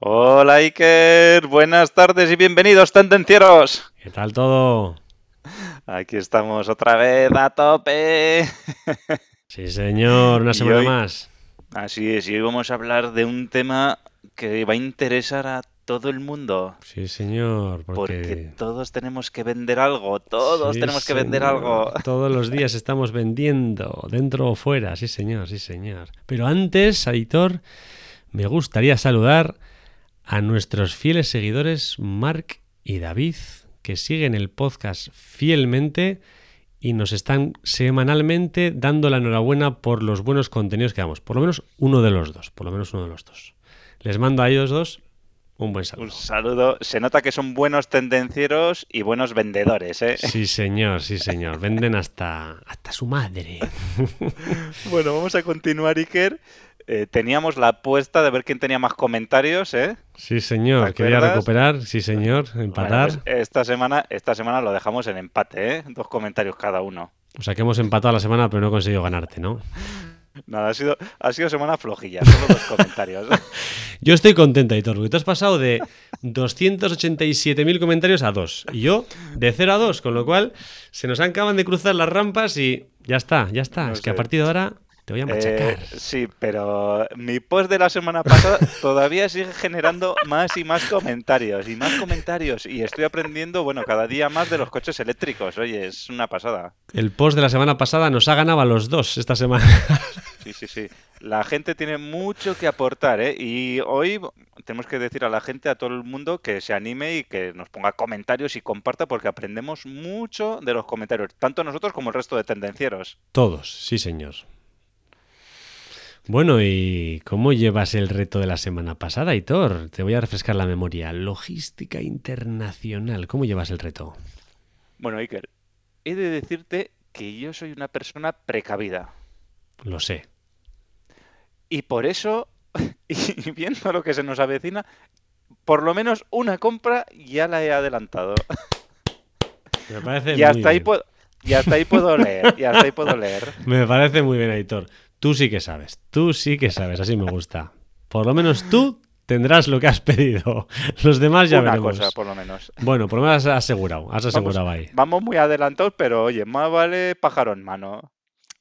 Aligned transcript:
Hola 0.00 0.54
Iker, 0.56 1.46
buenas 1.48 1.92
tardes 1.92 2.30
y 2.30 2.36
bienvenidos, 2.36 2.92
tendencieros. 2.92 3.92
¿Qué 4.02 4.10
tal 4.10 4.32
todo? 4.32 4.96
Aquí 5.86 6.16
estamos 6.16 6.68
otra 6.68 6.96
vez 6.96 7.30
a 7.34 7.50
tope. 7.50 8.44
Sí, 9.48 9.68
señor, 9.68 10.42
una 10.42 10.54
semana 10.54 10.78
hoy- 10.78 10.86
más. 10.86 11.30
Así 11.74 12.14
es, 12.14 12.28
y 12.28 12.34
hoy 12.36 12.42
vamos 12.42 12.70
a 12.70 12.74
hablar 12.74 13.12
de 13.12 13.24
un 13.24 13.48
tema 13.48 13.98
que 14.34 14.64
va 14.64 14.72
a 14.74 14.76
interesar 14.76 15.46
a 15.46 15.62
todo 15.84 16.08
el 16.10 16.20
mundo. 16.20 16.76
Sí, 16.84 17.08
señor, 17.08 17.84
porque... 17.84 17.94
Porque 18.18 18.36
todos 18.56 18.92
tenemos 18.92 19.30
que 19.30 19.42
vender 19.42 19.78
algo, 19.78 20.20
todos 20.20 20.74
Sí, 20.74 20.80
tenemos 20.80 21.04
que 21.06 21.14
vender 21.14 21.42
algo. 21.42 21.92
Todos 22.04 22.30
los 22.30 22.50
días 22.50 22.74
estamos 22.74 23.10
vendiendo, 23.12 24.06
dentro 24.10 24.50
o 24.50 24.54
fuera, 24.54 24.96
sí 24.96 25.08
señor, 25.08 25.48
sí 25.48 25.58
señor. 25.58 26.08
Pero 26.26 26.46
antes, 26.46 27.06
Aitor, 27.08 27.60
me 28.30 28.46
gustaría 28.46 28.96
saludar 28.96 29.54
a 30.28 30.42
nuestros 30.42 30.94
fieles 30.94 31.30
seguidores 31.30 31.98
Mark 31.98 32.60
y 32.84 32.98
David, 32.98 33.36
que 33.80 33.96
siguen 33.96 34.34
el 34.34 34.50
podcast 34.50 35.08
fielmente 35.10 36.20
y 36.80 36.92
nos 36.92 37.12
están 37.12 37.54
semanalmente 37.62 38.70
dando 38.70 39.08
la 39.08 39.16
enhorabuena 39.16 39.78
por 39.78 40.02
los 40.02 40.20
buenos 40.20 40.50
contenidos 40.50 40.92
que 40.92 41.00
damos. 41.00 41.22
Por 41.22 41.36
lo 41.36 41.40
menos 41.40 41.64
uno 41.78 42.02
de 42.02 42.10
los 42.10 42.34
dos, 42.34 42.50
por 42.50 42.66
lo 42.66 42.72
menos 42.72 42.92
uno 42.92 43.04
de 43.04 43.08
los 43.08 43.24
dos. 43.24 43.54
Les 44.00 44.18
mando 44.18 44.42
a 44.42 44.50
ellos 44.50 44.68
dos 44.68 45.00
un 45.58 45.72
buen 45.72 45.84
saludo. 45.84 46.04
Un 46.04 46.10
saludo. 46.12 46.78
Se 46.82 47.00
nota 47.00 47.20
que 47.20 47.32
son 47.32 47.54
buenos 47.54 47.88
tendencieros 47.88 48.86
y 48.88 49.02
buenos 49.02 49.34
vendedores, 49.34 50.02
¿eh? 50.02 50.16
Sí, 50.16 50.46
señor, 50.46 51.02
sí, 51.02 51.18
señor. 51.18 51.58
Venden 51.58 51.96
hasta, 51.96 52.58
hasta 52.66 52.92
su 52.92 53.06
madre. 53.06 53.58
Bueno, 54.90 55.16
vamos 55.16 55.34
a 55.34 55.42
continuar, 55.42 55.98
Iker. 55.98 56.38
Eh, 56.90 57.06
teníamos 57.06 57.58
la 57.58 57.68
apuesta 57.68 58.22
de 58.22 58.30
ver 58.30 58.44
quién 58.44 58.58
tenía 58.58 58.78
más 58.78 58.94
comentarios, 58.94 59.74
¿eh? 59.74 59.98
Sí, 60.16 60.40
señor. 60.40 60.86
¿Te 60.88 60.94
Quería 60.94 61.20
recuperar, 61.20 61.82
sí, 61.82 62.00
señor. 62.00 62.46
Bueno, 62.46 62.62
Empatar. 62.62 63.08
pues 63.08 63.20
esta 63.26 63.62
semana, 63.62 64.06
esta 64.08 64.34
semana 64.34 64.62
lo 64.62 64.72
dejamos 64.72 65.06
en 65.06 65.18
empate, 65.18 65.76
¿eh? 65.76 65.84
Dos 65.88 66.08
comentarios 66.08 66.56
cada 66.56 66.80
uno. 66.80 67.12
O 67.38 67.42
sea 67.42 67.54
que 67.54 67.60
hemos 67.60 67.78
empatado 67.78 68.14
la 68.14 68.20
semana, 68.20 68.48
pero 68.48 68.62
no 68.62 68.68
he 68.68 68.70
conseguido 68.70 69.02
ganarte, 69.02 69.38
¿no? 69.38 69.60
Nada, 70.46 70.70
ha 70.70 70.74
sido, 70.74 70.96
ha 71.20 71.32
sido 71.34 71.50
semana 71.50 71.76
flojilla, 71.76 72.24
solo 72.24 72.46
dos 72.48 72.64
comentarios. 72.76 73.26
Yo 74.00 74.14
estoy 74.14 74.32
contento, 74.32 74.74
Aitor, 74.74 74.94
porque 74.94 75.10
tú 75.10 75.18
has 75.18 75.24
pasado 75.24 75.58
de 75.58 75.82
287.000 76.22 77.80
comentarios 77.80 78.22
a 78.22 78.32
2. 78.32 78.66
Y 78.72 78.82
yo 78.82 79.04
de 79.34 79.52
0 79.52 79.72
a 79.72 79.76
2, 79.76 80.00
con 80.00 80.14
lo 80.14 80.24
cual 80.24 80.52
se 80.92 81.08
nos 81.08 81.18
acaban 81.18 81.56
de 81.56 81.64
cruzar 81.64 81.96
las 81.96 82.08
rampas 82.08 82.56
y 82.56 82.86
ya 83.00 83.16
está, 83.16 83.48
ya 83.52 83.60
está. 83.60 83.88
No 83.88 83.92
es 83.94 84.00
que 84.00 84.10
a 84.10 84.14
partir 84.14 84.40
de 84.40 84.46
ahora 84.46 84.74
te 85.08 85.14
voy 85.14 85.22
a 85.22 85.26
machacar. 85.26 85.70
Eh, 85.70 85.78
sí, 85.96 86.28
pero 86.38 87.08
mi 87.16 87.40
post 87.40 87.70
de 87.70 87.78
la 87.78 87.88
semana 87.88 88.22
pasada 88.22 88.58
todavía 88.82 89.30
sigue 89.30 89.54
generando 89.54 90.14
más 90.26 90.54
y 90.58 90.64
más 90.64 90.84
comentarios 90.84 91.66
y 91.66 91.76
más 91.76 91.94
comentarios 91.94 92.66
y 92.66 92.82
estoy 92.82 93.04
aprendiendo, 93.04 93.64
bueno, 93.64 93.84
cada 93.84 94.06
día 94.06 94.28
más 94.28 94.50
de 94.50 94.58
los 94.58 94.68
coches 94.68 95.00
eléctricos. 95.00 95.56
Oye, 95.56 95.86
es 95.86 96.10
una 96.10 96.26
pasada. 96.26 96.74
El 96.92 97.10
post 97.10 97.36
de 97.36 97.40
la 97.40 97.48
semana 97.48 97.78
pasada 97.78 98.10
nos 98.10 98.28
ha 98.28 98.34
ganado 98.34 98.60
a 98.60 98.66
los 98.66 98.90
dos 98.90 99.16
esta 99.16 99.34
semana. 99.34 99.64
Sí, 100.44 100.52
sí, 100.54 100.66
sí. 100.66 100.86
La 101.20 101.44
gente 101.44 101.74
tiene 101.74 101.98
mucho 101.98 102.56
que 102.56 102.68
aportar, 102.68 103.20
¿eh? 103.20 103.34
Y 103.38 103.80
hoy 103.80 104.18
tenemos 104.64 104.86
que 104.86 104.98
decir 104.98 105.24
a 105.24 105.28
la 105.28 105.42
gente, 105.42 105.68
a 105.68 105.74
todo 105.74 105.90
el 105.90 106.04
mundo, 106.04 106.38
que 106.38 106.62
se 106.62 106.72
anime 106.72 107.16
y 107.16 107.24
que 107.24 107.52
nos 107.52 107.68
ponga 107.68 107.92
comentarios 107.92 108.56
y 108.56 108.62
comparta 108.62 109.06
porque 109.06 109.28
aprendemos 109.28 109.84
mucho 109.84 110.60
de 110.62 110.72
los 110.72 110.86
comentarios, 110.86 111.34
tanto 111.38 111.64
nosotros 111.64 111.92
como 111.92 112.10
el 112.10 112.14
resto 112.14 112.36
de 112.36 112.44
tendencieros. 112.44 113.18
Todos, 113.32 113.84
sí, 113.84 113.98
señor. 113.98 114.36
Bueno, 116.28 116.60
¿y 116.60 117.22
cómo 117.24 117.54
llevas 117.54 117.94
el 117.94 118.10
reto 118.10 118.38
de 118.38 118.46
la 118.46 118.58
semana 118.58 118.96
pasada, 118.96 119.30
Aitor? 119.30 119.88
Te 119.88 120.02
voy 120.02 120.12
a 120.12 120.20
refrescar 120.20 120.56
la 120.56 120.66
memoria. 120.66 121.10
Logística 121.14 122.02
internacional. 122.02 123.26
¿Cómo 123.26 123.46
llevas 123.46 123.70
el 123.70 123.78
reto? 123.78 124.14
Bueno, 124.98 125.16
Iker, 125.18 125.48
he 126.04 126.14
de 126.14 126.28
decirte 126.28 126.90
que 127.12 127.38
yo 127.38 127.54
soy 127.54 127.72
una 127.72 127.88
persona 127.88 128.32
precavida. 128.32 129.14
Lo 129.84 130.00
sé. 130.00 130.26
Y 131.70 131.82
por 131.82 132.04
eso, 132.04 132.48
y 133.08 133.50
viendo 133.52 133.90
lo 133.90 134.02
que 134.02 134.12
se 134.12 134.22
nos 134.22 134.38
avecina, 134.38 134.84
por 135.64 135.82
lo 135.82 135.94
menos 135.94 136.26
una 136.28 136.58
compra 136.58 137.06
ya 137.16 137.48
la 137.48 137.64
he 137.64 137.72
adelantado. 137.72 138.34
Me 139.88 140.02
parece 140.02 140.32
Y 140.32 140.34
muy 140.34 140.42
hasta 140.42 140.68
ahí 140.68 140.76
bien. 140.76 140.84
puedo, 140.84 141.04
y 141.42 141.54
hasta 141.54 141.76
ahí 141.76 141.86
puedo 141.86 142.18
leer, 142.18 142.54
y 142.58 142.64
hasta 142.64 142.84
ahí 142.84 142.92
puedo 142.92 143.16
leer. 143.16 143.44
Me 143.66 143.86
parece 143.86 144.20
muy 144.22 144.36
bien, 144.36 144.50
Aitor. 144.50 144.86
Tú 145.20 145.34
sí 145.34 145.50
que 145.50 145.60
sabes. 145.60 145.98
Tú 146.10 146.32
sí 146.32 146.56
que 146.58 146.70
sabes. 146.70 147.00
Así 147.00 147.16
me 147.16 147.30
gusta. 147.30 147.72
Por 148.08 148.26
lo 148.26 148.34
menos 148.34 148.64
tú 148.70 149.00
tendrás 149.26 149.68
lo 149.68 149.80
que 149.80 149.88
has 149.88 150.00
pedido. 150.00 150.66
Los 151.02 151.18
demás 151.18 151.50
ya 151.50 151.60
Una 151.60 151.72
veremos. 151.72 151.98
cosa, 151.98 152.10
por 152.12 152.26
lo 152.26 152.34
menos. 152.34 152.72
Bueno, 152.80 153.08
por 153.08 153.18
lo 153.18 153.26
menos 153.26 153.44
has 153.46 153.64
asegurado. 153.64 154.12
Has 154.12 154.24
asegurado 154.24 154.68
ahí. 154.68 154.86
Vamos 154.94 155.22
muy 155.22 155.36
adelantados, 155.36 155.92
pero 155.96 156.24
oye, 156.24 156.44
más 156.44 156.70
vale 156.70 157.14
pájaro 157.14 157.52
en 157.52 157.62
mano. 157.62 158.12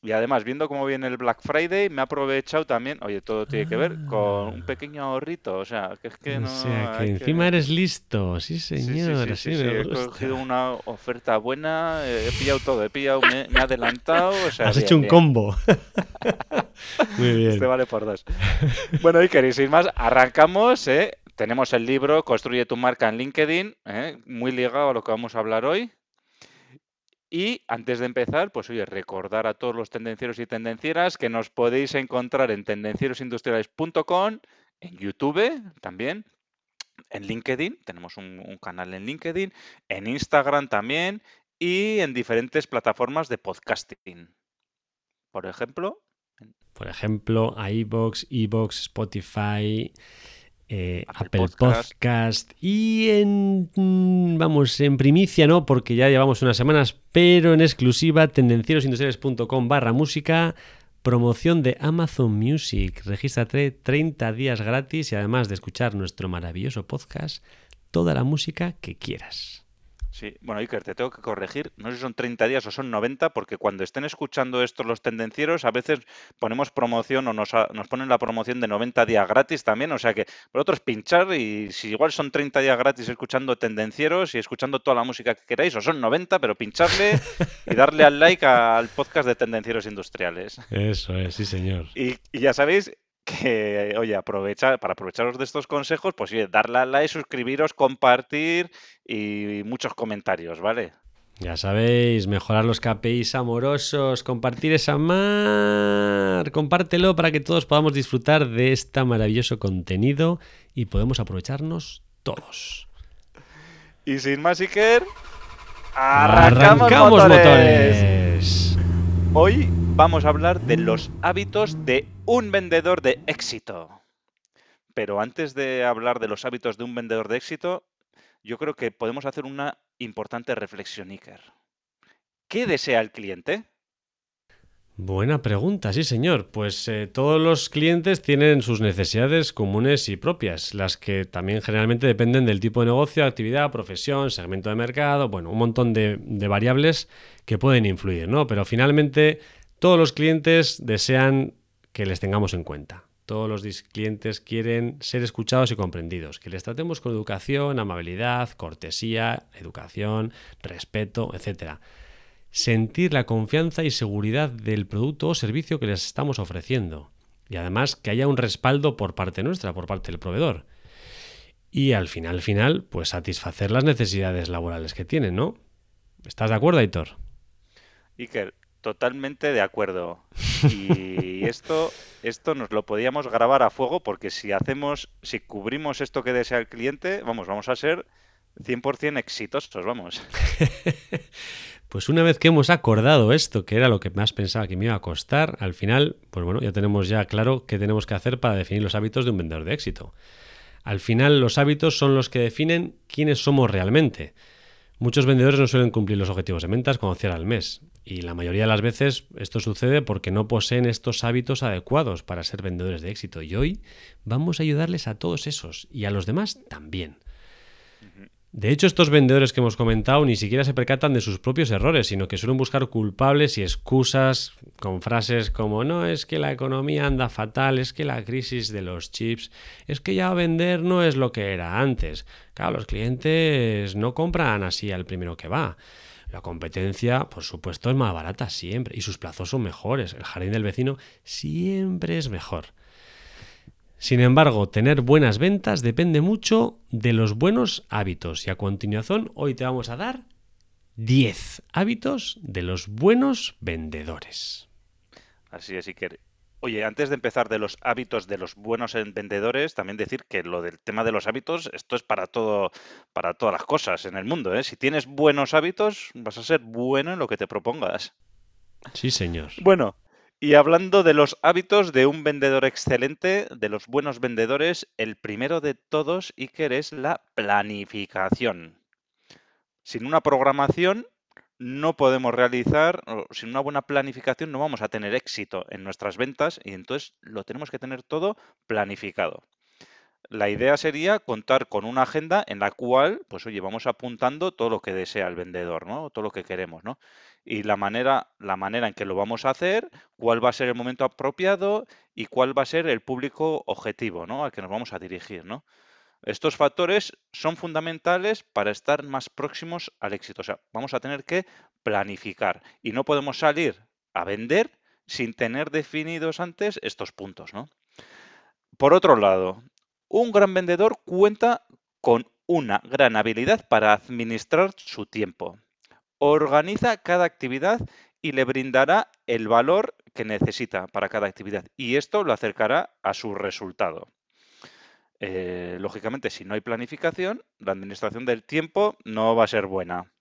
Y 0.02 0.12
además, 0.12 0.44
viendo 0.44 0.68
cómo 0.68 0.86
viene 0.86 1.08
el 1.08 1.18
Black 1.18 1.40
Friday, 1.42 1.90
me 1.90 2.02
he 2.02 2.04
aprovechado 2.04 2.66
también, 2.66 3.00
oye, 3.02 3.20
todo 3.22 3.48
tiene 3.48 3.68
que 3.68 3.76
ver 3.76 3.98
con 4.06 4.54
un 4.54 4.62
pequeño 4.64 5.04
ahorrito, 5.04 5.58
o 5.58 5.66
sea, 5.66 5.94
que 6.00 6.10
es 6.10 6.18
que 6.18 6.38
no... 6.38 6.46
o 6.46 6.50
sea, 6.50 6.94
que 6.98 7.04
hay 7.04 7.10
encima 7.10 7.48
eres 7.48 7.68
listo. 7.68 8.40
Sí, 8.40 8.60
señor. 8.60 9.28
sí, 9.30 9.36
sí, 9.36 9.56
sí, 9.56 9.64
me 9.64 9.82
he 9.82 9.84
cogido 9.84 10.36
una 10.36 10.74
oferta 10.86 11.38
buena, 11.38 12.02
he 12.06 12.32
pillado 12.38 12.60
todo, 12.60 12.84
he 12.84 12.92
pillado, 12.92 13.22
me, 13.22 13.48
me 13.50 13.60
he 13.60 13.64
adelantado, 13.64 14.30
o 14.48 14.52
sea, 14.52 14.70
Has 14.70 14.76
bien, 14.76 14.86
hecho 14.86 14.96
un 14.96 15.02
bien. 15.02 15.10
combo. 15.10 15.56
muy 17.18 17.36
bien. 17.36 17.52
Este 17.52 17.66
vale 17.66 17.88
por 17.88 18.06
dos. 18.06 18.24
Bueno, 19.02 19.20
y 19.24 19.52
sin 19.52 19.70
más, 19.72 19.88
arrancamos, 19.96 20.88
¿eh? 20.88 21.18
Tenemos 21.36 21.74
el 21.74 21.86
libro 21.86 22.24
Construye 22.24 22.66
tu 22.66 22.78
marca 22.78 23.10
en 23.10 23.18
LinkedIn, 23.18 23.76
¿eh? 23.86 24.18
muy 24.26 24.52
ligado 24.52 24.90
a 24.90 24.94
lo 24.94 25.04
que 25.04 25.12
vamos 25.12 25.36
a 25.36 25.40
hablar 25.40 25.66
hoy. 25.66 25.92
Y 27.30 27.64
antes 27.68 28.00
de 28.00 28.06
empezar, 28.06 28.52
pues 28.52 28.70
oye, 28.70 28.86
recordar 28.86 29.48
a 29.48 29.54
todos 29.54 29.76
los 29.76 29.90
tendencieros 29.90 30.40
y 30.40 30.48
tendencieras 30.48 31.18
que 31.18 31.30
nos 31.30 31.50
podéis 31.50 31.94
encontrar 31.96 32.52
en 32.52 32.64
tendencierosindustriales.com, 32.64 34.40
en 34.80 34.98
YouTube 34.98 35.74
también, 35.82 36.26
en 37.10 37.28
LinkedIn, 37.28 37.80
tenemos 37.84 38.18
un, 38.18 38.58
canal 38.62 38.94
en 38.94 39.06
LinkedIn, 39.06 39.54
en 39.90 40.08
Instagram 40.08 40.68
también 40.68 41.22
y 41.60 42.00
en 42.00 42.14
diferentes 42.14 42.68
plataformas 42.68 43.30
de 43.30 43.38
podcasting. 43.38 44.34
Por 45.32 45.46
ejemplo, 45.46 46.02
Por 46.74 46.88
ejemplo, 46.88 47.56
iBox, 47.58 48.28
iBox, 48.30 48.82
Spotify, 48.82 49.92
eh, 50.70 51.06
Apple 51.08 51.26
Apple 51.26 51.40
Podcast. 51.58 51.94
Podcast 51.94 52.52
y 52.60 53.10
en 53.10 53.70
mm, 53.76 54.38
vamos 54.38 54.80
en 54.80 54.98
primicia 54.98 55.48
no 55.48 55.66
porque 55.66 55.96
ya 55.96 56.10
llevamos 56.10 56.42
unas 56.42 56.58
semanas 56.58 56.98
pero 57.12 57.54
en 57.54 57.62
exclusiva 57.62 58.28
tendencierosindustriales.com 58.28 59.68
barra 59.68 59.94
música 59.94 60.56
promoción 61.02 61.64
de 61.64 61.78
Amazon 61.80 62.38
Music. 62.38 63.02
Regístrate 63.06 63.72
30 63.72 64.34
días 64.34 64.60
gratis 64.62 65.12
y 65.14 65.16
además 65.16 65.48
de 65.48 65.54
escuchar 65.54 65.96
nuestro 65.96 66.28
maravilloso 66.28 66.86
podcast 66.86 67.44
toda 67.92 68.14
la 68.14 68.26
música 68.26 68.74
que 68.82 68.96
quieras 68.96 69.67
Sí, 70.18 70.34
bueno, 70.42 70.62
Iker, 70.62 70.84
te 70.84 70.96
tengo 70.96 71.12
que 71.12 71.22
corregir. 71.22 71.72
No 71.78 71.92
sé 71.92 71.98
si 71.98 72.02
son 72.02 72.16
30 72.16 72.48
días 72.48 72.66
o 72.66 72.72
son 72.72 72.90
90, 72.90 73.34
porque 73.34 73.58
cuando 73.58 73.84
estén 73.84 74.04
escuchando 74.04 74.64
esto 74.64 74.82
los 74.82 75.04
tendencieros, 75.04 75.64
a 75.64 75.70
veces 75.70 76.00
ponemos 76.40 76.72
promoción 76.72 77.28
o 77.28 77.34
nos, 77.34 77.52
nos 77.72 77.88
ponen 77.88 78.10
la 78.10 78.18
promoción 78.18 78.60
de 78.60 78.68
90 78.68 79.06
días 79.06 79.28
gratis 79.28 79.64
también. 79.64 79.92
O 79.92 80.00
sea 80.00 80.16
que 80.16 80.26
vosotros 80.52 80.80
pinchar 80.80 81.32
y 81.36 81.72
si 81.72 81.90
igual 81.90 82.12
son 82.12 82.32
30 82.32 82.62
días 82.62 82.80
gratis 82.80 83.08
escuchando 83.10 83.58
tendencieros 83.58 84.34
y 84.34 84.40
escuchando 84.40 84.80
toda 84.80 84.96
la 84.96 85.04
música 85.04 85.36
que 85.36 85.46
queráis, 85.46 85.76
o 85.76 85.82
son 85.82 86.02
90, 86.02 86.40
pero 86.40 86.56
pincharle 86.56 87.20
y 87.68 87.76
darle 87.76 88.04
al 88.04 88.20
like 88.20 88.44
al 88.44 88.88
podcast 88.88 89.28
de 89.28 89.36
tendencieros 89.36 89.86
industriales. 89.86 90.60
eso 90.72 91.16
es 91.16 91.36
sí 91.36 91.46
señor 91.46 91.86
Y, 91.94 92.16
y 92.32 92.40
ya 92.40 92.54
sabéis 92.54 92.92
que, 93.28 93.94
oye, 93.98 94.16
aprovechar, 94.16 94.80
para 94.80 94.94
aprovecharos 94.94 95.38
de 95.38 95.44
estos 95.44 95.68
consejos, 95.68 96.14
pues 96.16 96.32
oye, 96.32 96.48
darle 96.48 96.80
al 96.80 96.92
like, 96.92 97.10
suscribiros, 97.10 97.74
compartir 97.74 98.72
y 99.06 99.64
muchos 99.66 99.94
comentarios, 99.94 100.62
¿vale? 100.62 100.94
Ya 101.40 101.56
sabéis, 101.56 102.26
mejorar 102.26 102.66
los 102.66 102.80
KPIs 102.80 103.36
amorosos, 103.36 104.24
compartir 104.24 104.74
esa 104.74 104.98
mar, 104.98 106.50
compártelo 106.52 107.16
para 107.16 107.32
que 107.32 107.40
todos 107.40 107.66
podamos 107.66 107.94
disfrutar 107.94 108.48
de 108.50 108.72
este 108.72 109.04
maravilloso 109.04 109.60
contenido 109.60 110.40
y 110.74 110.86
podemos 110.86 111.20
aprovecharnos 111.20 112.02
todos. 112.24 112.88
Y 114.06 114.18
sin 114.20 114.42
más, 114.42 114.62
Iker, 114.62 115.04
arrancamos, 115.94 117.12
motores. 117.12 117.38
motores. 117.38 118.78
Hoy 119.34 119.70
vamos 119.98 120.26
a 120.26 120.30
hablar 120.30 120.62
de 120.62 120.78
los 120.78 121.10
hábitos 121.24 121.84
de 121.84 122.06
un 122.28 122.52
vendedor 122.52 123.02
de 123.02 123.20
éxito. 123.26 123.90
Pero 124.94 125.20
antes 125.20 125.56
de 125.56 125.86
hablar 125.86 126.20
de 126.20 126.28
los 126.28 126.46
hábitos 126.46 126.78
de 126.78 126.84
un 126.84 126.94
vendedor 126.94 127.28
de 127.28 127.38
éxito, 127.38 127.84
yo 128.44 128.60
creo 128.60 128.76
que 128.76 128.92
podemos 128.92 129.26
hacer 129.26 129.46
una 129.46 129.80
importante 129.98 130.54
reflexión, 130.54 131.10
Iker. 131.10 131.42
¿Qué 132.48 132.68
desea 132.68 133.02
el 133.02 133.12
cliente? 133.12 133.64
Buena 135.00 135.42
pregunta, 135.42 135.94
sí 135.94 136.04
señor. 136.04 136.50
Pues 136.52 136.88
eh, 136.88 137.08
todos 137.08 137.42
los 137.42 137.70
clientes 137.70 138.22
tienen 138.22 138.62
sus 138.62 138.82
necesidades 138.82 139.52
comunes 139.52 140.10
y 140.10 140.18
propias, 140.18 140.76
las 140.76 140.98
que 140.98 141.26
también 141.26 141.62
generalmente 141.62 142.06
dependen 142.06 142.46
del 142.46 142.60
tipo 142.60 142.82
de 142.82 142.88
negocio, 142.88 143.26
actividad, 143.26 143.72
profesión, 143.72 144.30
segmento 144.30 144.70
de 144.70 144.76
mercado, 144.76 145.30
bueno, 145.30 145.50
un 145.52 145.58
montón 145.58 145.94
de, 145.94 146.18
de 146.20 146.48
variables 146.48 147.10
que 147.46 147.58
pueden 147.58 147.86
influir, 147.86 148.28
¿no? 148.28 148.48
Pero 148.48 148.66
finalmente 148.66 149.40
todos 149.80 150.00
los 150.00 150.14
clientes 150.14 150.86
desean 150.86 151.54
que 151.92 152.06
les 152.06 152.20
tengamos 152.20 152.54
en 152.54 152.64
cuenta. 152.64 153.06
Todos 153.26 153.50
los 153.50 153.84
clientes 153.84 154.40
quieren 154.40 154.98
ser 155.02 155.22
escuchados 155.22 155.72
y 155.72 155.76
comprendidos, 155.76 156.40
que 156.40 156.50
les 156.50 156.64
tratemos 156.64 157.02
con 157.02 157.12
educación, 157.12 157.78
amabilidad, 157.78 158.52
cortesía, 158.52 159.48
educación, 159.54 160.32
respeto, 160.64 161.32
etc. 161.34 161.80
Sentir 162.52 163.14
la 163.14 163.26
confianza 163.26 163.84
y 163.84 163.92
seguridad 163.92 164.50
del 164.50 164.88
producto 164.88 165.28
o 165.28 165.36
servicio 165.36 165.80
que 165.80 165.88
les 165.88 166.06
estamos 166.06 166.40
ofreciendo. 166.40 167.12
Y 167.50 167.58
además 167.58 167.96
que 167.96 168.12
haya 168.12 168.28
un 168.28 168.38
respaldo 168.38 168.96
por 168.96 169.14
parte 169.14 169.44
nuestra, 169.44 169.74
por 169.74 169.88
parte 169.88 170.12
del 170.12 170.20
proveedor. 170.20 170.66
Y 171.70 171.92
al 171.92 172.08
final, 172.08 172.42
final, 172.42 172.84
pues 172.84 173.10
satisfacer 173.10 173.72
las 173.72 173.84
necesidades 173.84 174.48
laborales 174.48 174.94
que 174.94 175.06
tienen, 175.06 175.36
¿no? 175.36 175.56
¿Estás 176.26 176.50
de 176.50 176.56
acuerdo, 176.56 176.80
Aitor? 176.80 177.18
Iker, 178.18 178.54
totalmente 178.88 179.52
de 179.52 179.60
acuerdo. 179.60 180.24
Y 180.64 181.44
esto, 181.44 181.92
esto 182.24 182.56
nos 182.56 182.72
lo 182.72 182.86
podíamos 182.86 183.28
grabar 183.28 183.62
a 183.62 183.70
fuego 183.70 184.00
porque 184.00 184.30
si 184.30 184.54
hacemos, 184.54 185.10
si 185.22 185.42
cubrimos 185.42 186.00
esto 186.00 186.24
que 186.24 186.32
desea 186.32 186.58
el 186.58 186.68
cliente, 186.68 187.22
vamos, 187.22 187.48
vamos 187.48 187.68
a 187.68 187.76
ser 187.76 188.06
100% 188.64 189.20
exitosos, 189.20 189.86
vamos. 189.86 190.22
Pues 191.90 192.10
una 192.10 192.22
vez 192.22 192.38
que 192.38 192.50
hemos 192.50 192.70
acordado 192.70 193.32
esto, 193.32 193.64
que 193.64 193.78
era 193.78 193.88
lo 193.88 194.02
que 194.02 194.10
más 194.10 194.34
pensaba 194.34 194.68
que 194.68 194.76
me 194.76 194.86
iba 194.86 194.96
a 194.96 195.00
costar, 195.00 195.56
al 195.62 195.74
final, 195.74 196.18
pues 196.32 196.44
bueno, 196.44 196.60
ya 196.60 196.74
tenemos 196.74 197.08
ya 197.08 197.24
claro 197.24 197.66
qué 197.66 197.80
tenemos 197.80 198.06
que 198.06 198.14
hacer 198.14 198.42
para 198.42 198.56
definir 198.56 198.84
los 198.84 198.94
hábitos 198.94 199.24
de 199.24 199.32
un 199.32 199.38
vendedor 199.38 199.64
de 199.64 199.74
éxito. 199.74 200.14
Al 200.84 201.00
final, 201.00 201.40
los 201.40 201.58
hábitos 201.58 201.98
son 201.98 202.14
los 202.14 202.30
que 202.30 202.40
definen 202.40 202.96
quiénes 203.08 203.42
somos 203.42 203.72
realmente. 203.72 204.34
Muchos 205.00 205.26
vendedores 205.26 205.62
no 205.62 205.68
suelen 205.68 205.92
cumplir 205.92 206.18
los 206.18 206.30
objetivos 206.30 206.64
de 206.64 206.68
ventas 206.68 206.98
cuando 206.98 207.16
cierra 207.16 207.38
el 207.38 207.46
mes. 207.46 207.82
Y 208.10 208.22
la 208.22 208.34
mayoría 208.34 208.62
de 208.62 208.68
las 208.68 208.80
veces 208.80 209.26
esto 209.36 209.60
sucede 209.60 210.02
porque 210.02 210.32
no 210.32 210.48
poseen 210.48 210.86
estos 210.86 211.26
hábitos 211.26 211.62
adecuados 211.62 212.24
para 212.24 212.46
ser 212.46 212.62
vendedores 212.62 213.02
de 213.02 213.12
éxito. 213.12 213.42
Y 213.42 213.54
hoy 213.56 213.82
vamos 214.24 214.60
a 214.60 214.64
ayudarles 214.64 215.10
a 215.10 215.16
todos 215.16 215.46
esos 215.46 215.90
y 215.92 216.06
a 216.06 216.12
los 216.12 216.26
demás 216.26 216.64
también. 216.70 217.18
De 218.54 218.70
hecho, 218.70 218.88
estos 218.88 219.10
vendedores 219.10 219.52
que 219.52 219.60
hemos 219.60 219.76
comentado 219.76 220.24
ni 220.24 220.38
siquiera 220.38 220.64
se 220.64 220.74
percatan 220.74 221.14
de 221.14 221.20
sus 221.20 221.38
propios 221.38 221.70
errores, 221.70 222.08
sino 222.08 222.30
que 222.30 222.38
suelen 222.38 222.56
buscar 222.56 222.88
culpables 222.88 223.58
y 223.58 223.62
excusas 223.62 224.54
con 224.80 225.02
frases 225.02 225.52
como 225.52 225.84
no, 225.84 226.06
es 226.06 226.26
que 226.26 226.40
la 226.40 226.54
economía 226.54 227.08
anda 227.08 227.28
fatal, 227.28 227.78
es 227.78 227.92
que 227.92 228.06
la 228.06 228.24
crisis 228.24 228.72
de 228.72 228.84
los 228.84 229.12
chips, 229.12 229.52
es 229.86 230.00
que 230.00 230.16
ya 230.16 230.34
vender 230.34 230.82
no 230.82 231.04
es 231.04 231.18
lo 231.18 231.34
que 231.34 231.54
era 231.54 231.82
antes. 231.82 232.26
Claro, 232.54 232.78
los 232.78 232.86
clientes 232.86 233.98
no 233.98 234.14
compran 234.14 234.64
así 234.64 234.94
al 234.94 235.06
primero 235.06 235.36
que 235.36 235.50
va. 235.50 235.76
La 236.32 236.42
competencia, 236.42 237.30
por 237.30 237.44
supuesto, 237.44 237.90
es 237.90 237.96
más 237.96 238.14
barata 238.14 238.50
siempre 238.50 238.98
y 238.98 239.02
sus 239.02 239.18
plazos 239.18 239.50
son 239.50 239.64
mejores. 239.64 240.14
El 240.14 240.24
jardín 240.24 240.52
del 240.52 240.64
vecino 240.64 240.98
siempre 241.24 242.18
es 242.18 242.30
mejor. 242.30 242.66
Sin 243.98 244.20
embargo, 244.20 244.70
tener 244.70 245.02
buenas 245.02 245.40
ventas 245.40 245.82
depende 245.82 246.22
mucho 246.22 246.80
de 246.92 247.14
los 247.14 247.36
buenos 247.36 247.86
hábitos. 247.90 248.46
Y 248.46 248.52
a 248.52 248.56
continuación, 248.56 249.32
hoy 249.34 249.56
te 249.56 249.64
vamos 249.64 249.90
a 249.90 249.96
dar 249.96 250.26
10 250.98 251.64
hábitos 251.74 252.40
de 252.42 252.62
los 252.62 252.88
buenos 252.88 253.56
vendedores. 253.60 254.68
Así 255.50 255.76
es, 255.76 255.88
Iker. 255.88 256.20
Oye, 256.60 256.84
antes 256.84 257.10
de 257.10 257.16
empezar 257.16 257.50
de 257.50 257.58
los 257.60 257.78
hábitos 257.82 258.28
de 258.28 258.38
los 258.38 258.54
buenos 258.56 258.94
en- 258.96 259.14
vendedores, 259.14 259.74
también 259.76 259.98
decir 259.98 260.26
que 260.30 260.44
lo 260.44 260.62
del 260.62 260.80
tema 260.80 261.04
de 261.04 261.12
los 261.12 261.26
hábitos, 261.28 261.70
esto 261.74 261.96
es 261.96 262.04
para 262.04 262.28
todo, 262.28 262.72
para 263.14 263.34
todas 263.36 263.54
las 263.54 263.64
cosas 263.66 264.06
en 264.06 264.18
el 264.18 264.26
mundo, 264.26 264.54
¿eh? 264.54 264.64
Si 264.64 264.76
tienes 264.78 265.06
buenos 265.08 265.54
hábitos, 265.56 266.10
vas 266.14 266.38
a 266.38 266.44
ser 266.44 266.60
bueno 266.62 267.14
en 267.14 267.20
lo 267.20 267.28
que 267.28 267.38
te 267.38 267.48
propongas. 267.48 268.14
Sí, 268.94 269.12
señor. 269.12 269.52
Bueno, 269.58 269.96
y 270.40 270.56
hablando 270.56 271.04
de 271.04 271.14
los 271.14 271.38
hábitos 271.44 271.92
de 271.94 272.06
un 272.08 272.24
vendedor 272.24 272.66
excelente, 272.66 273.48
de 273.56 273.70
los 273.70 273.88
buenos 273.88 274.20
vendedores, 274.20 274.88
el 274.98 275.16
primero 275.16 275.62
de 275.62 275.76
todos, 275.76 276.34
Iker, 276.38 276.74
es 276.74 276.92
la 276.92 277.22
planificación. 277.36 278.80
Sin 279.84 280.06
una 280.06 280.22
programación 280.22 281.08
no 281.60 281.96
podemos 281.96 282.34
realizar, 282.34 283.02
sin 283.32 283.50
una 283.50 283.60
buena 283.60 283.82
planificación 283.82 284.52
no 284.52 284.60
vamos 284.60 284.82
a 284.82 284.90
tener 284.90 285.16
éxito 285.16 285.66
en 285.70 285.84
nuestras 285.84 286.18
ventas 286.18 286.60
y 286.64 286.74
entonces 286.74 287.14
lo 287.22 287.44
tenemos 287.44 287.72
que 287.72 287.80
tener 287.80 288.04
todo 288.04 288.38
planificado. 288.68 289.44
La 290.30 290.50
idea 290.50 290.76
sería 290.76 291.20
contar 291.20 291.68
con 291.70 291.86
una 291.86 292.02
agenda 292.02 292.44
en 292.48 292.60
la 292.60 292.72
cual, 292.72 293.22
pues 293.30 293.46
oye, 293.46 293.62
vamos 293.62 293.88
apuntando 293.88 294.52
todo 294.52 294.70
lo 294.70 294.82
que 294.82 294.94
desea 294.94 295.28
el 295.28 295.36
vendedor, 295.36 295.88
¿no? 295.88 296.10
Todo 296.10 296.24
lo 296.24 296.32
que 296.32 296.44
queremos, 296.44 296.84
¿no? 296.84 297.00
Y 297.46 297.64
la 297.64 297.78
manera, 297.78 298.28
la 298.38 298.58
manera 298.58 298.88
en 298.90 298.94
que 298.94 299.06
lo 299.06 299.16
vamos 299.16 299.46
a 299.46 299.52
hacer, 299.52 299.90
cuál 300.18 300.44
va 300.44 300.50
a 300.50 300.54
ser 300.54 300.68
el 300.68 300.76
momento 300.76 301.06
apropiado 301.06 301.88
y 302.14 302.26
cuál 302.26 302.58
va 302.58 302.64
a 302.64 302.66
ser 302.66 302.88
el 302.88 303.02
público 303.02 303.64
objetivo, 303.68 304.28
¿no? 304.28 304.44
Al 304.44 304.52
que 304.52 304.62
nos 304.62 304.70
vamos 304.70 304.92
a 304.92 305.00
dirigir, 305.00 305.46
¿no? 305.46 305.64
Estos 306.24 306.56
factores 306.56 307.14
son 307.32 307.56
fundamentales 307.58 308.44
para 308.44 308.72
estar 308.72 309.04
más 309.04 309.30
próximos 309.30 309.94
al 310.00 310.14
éxito. 310.14 310.42
O 310.42 310.44
sea, 310.44 310.60
vamos 310.74 310.94
a 310.94 311.00
tener 311.00 311.24
que 311.24 311.46
planificar 311.84 312.64
y 312.82 312.92
no 312.92 313.06
podemos 313.06 313.40
salir 313.40 313.82
a 314.14 314.24
vender 314.24 314.78
sin 315.06 315.34
tener 315.34 315.72
definidos 315.72 316.40
antes 316.40 316.80
estos 316.82 317.12
puntos, 317.12 317.54
¿no? 317.54 317.70
Por 318.78 318.94
otro 318.94 319.16
lado, 319.16 319.64
un 320.08 320.32
gran 320.32 320.54
vendedor 320.54 321.00
cuenta 321.06 321.66
con 322.02 322.30
una 322.46 322.82
gran 322.84 323.16
habilidad 323.16 323.68
para 323.68 323.94
administrar 323.94 324.72
su 324.78 325.06
tiempo. 325.06 325.60
Organiza 326.20 326.98
cada 326.98 327.26
actividad 327.26 327.80
y 328.22 328.32
le 328.32 328.44
brindará 328.44 329.12
el 329.28 329.48
valor 329.48 329.96
que 330.14 330.26
necesita 330.26 330.88
para 330.88 331.10
cada 331.10 331.28
actividad. 331.28 331.66
Y 331.76 331.96
esto 331.96 332.24
lo 332.24 332.34
acercará 332.34 332.98
a 333.04 333.14
su 333.14 333.36
resultado. 333.36 334.12
Eh, 335.20 335.78
lógicamente, 335.80 336.30
si 336.30 336.46
no 336.46 336.54
hay 336.54 336.62
planificación, 336.62 337.44
la 337.60 337.72
administración 337.72 338.26
del 338.26 338.44
tiempo 338.44 338.98
no 339.06 339.36
va 339.36 339.46
a 339.46 339.48
ser 339.48 339.66
buena. 339.66 340.12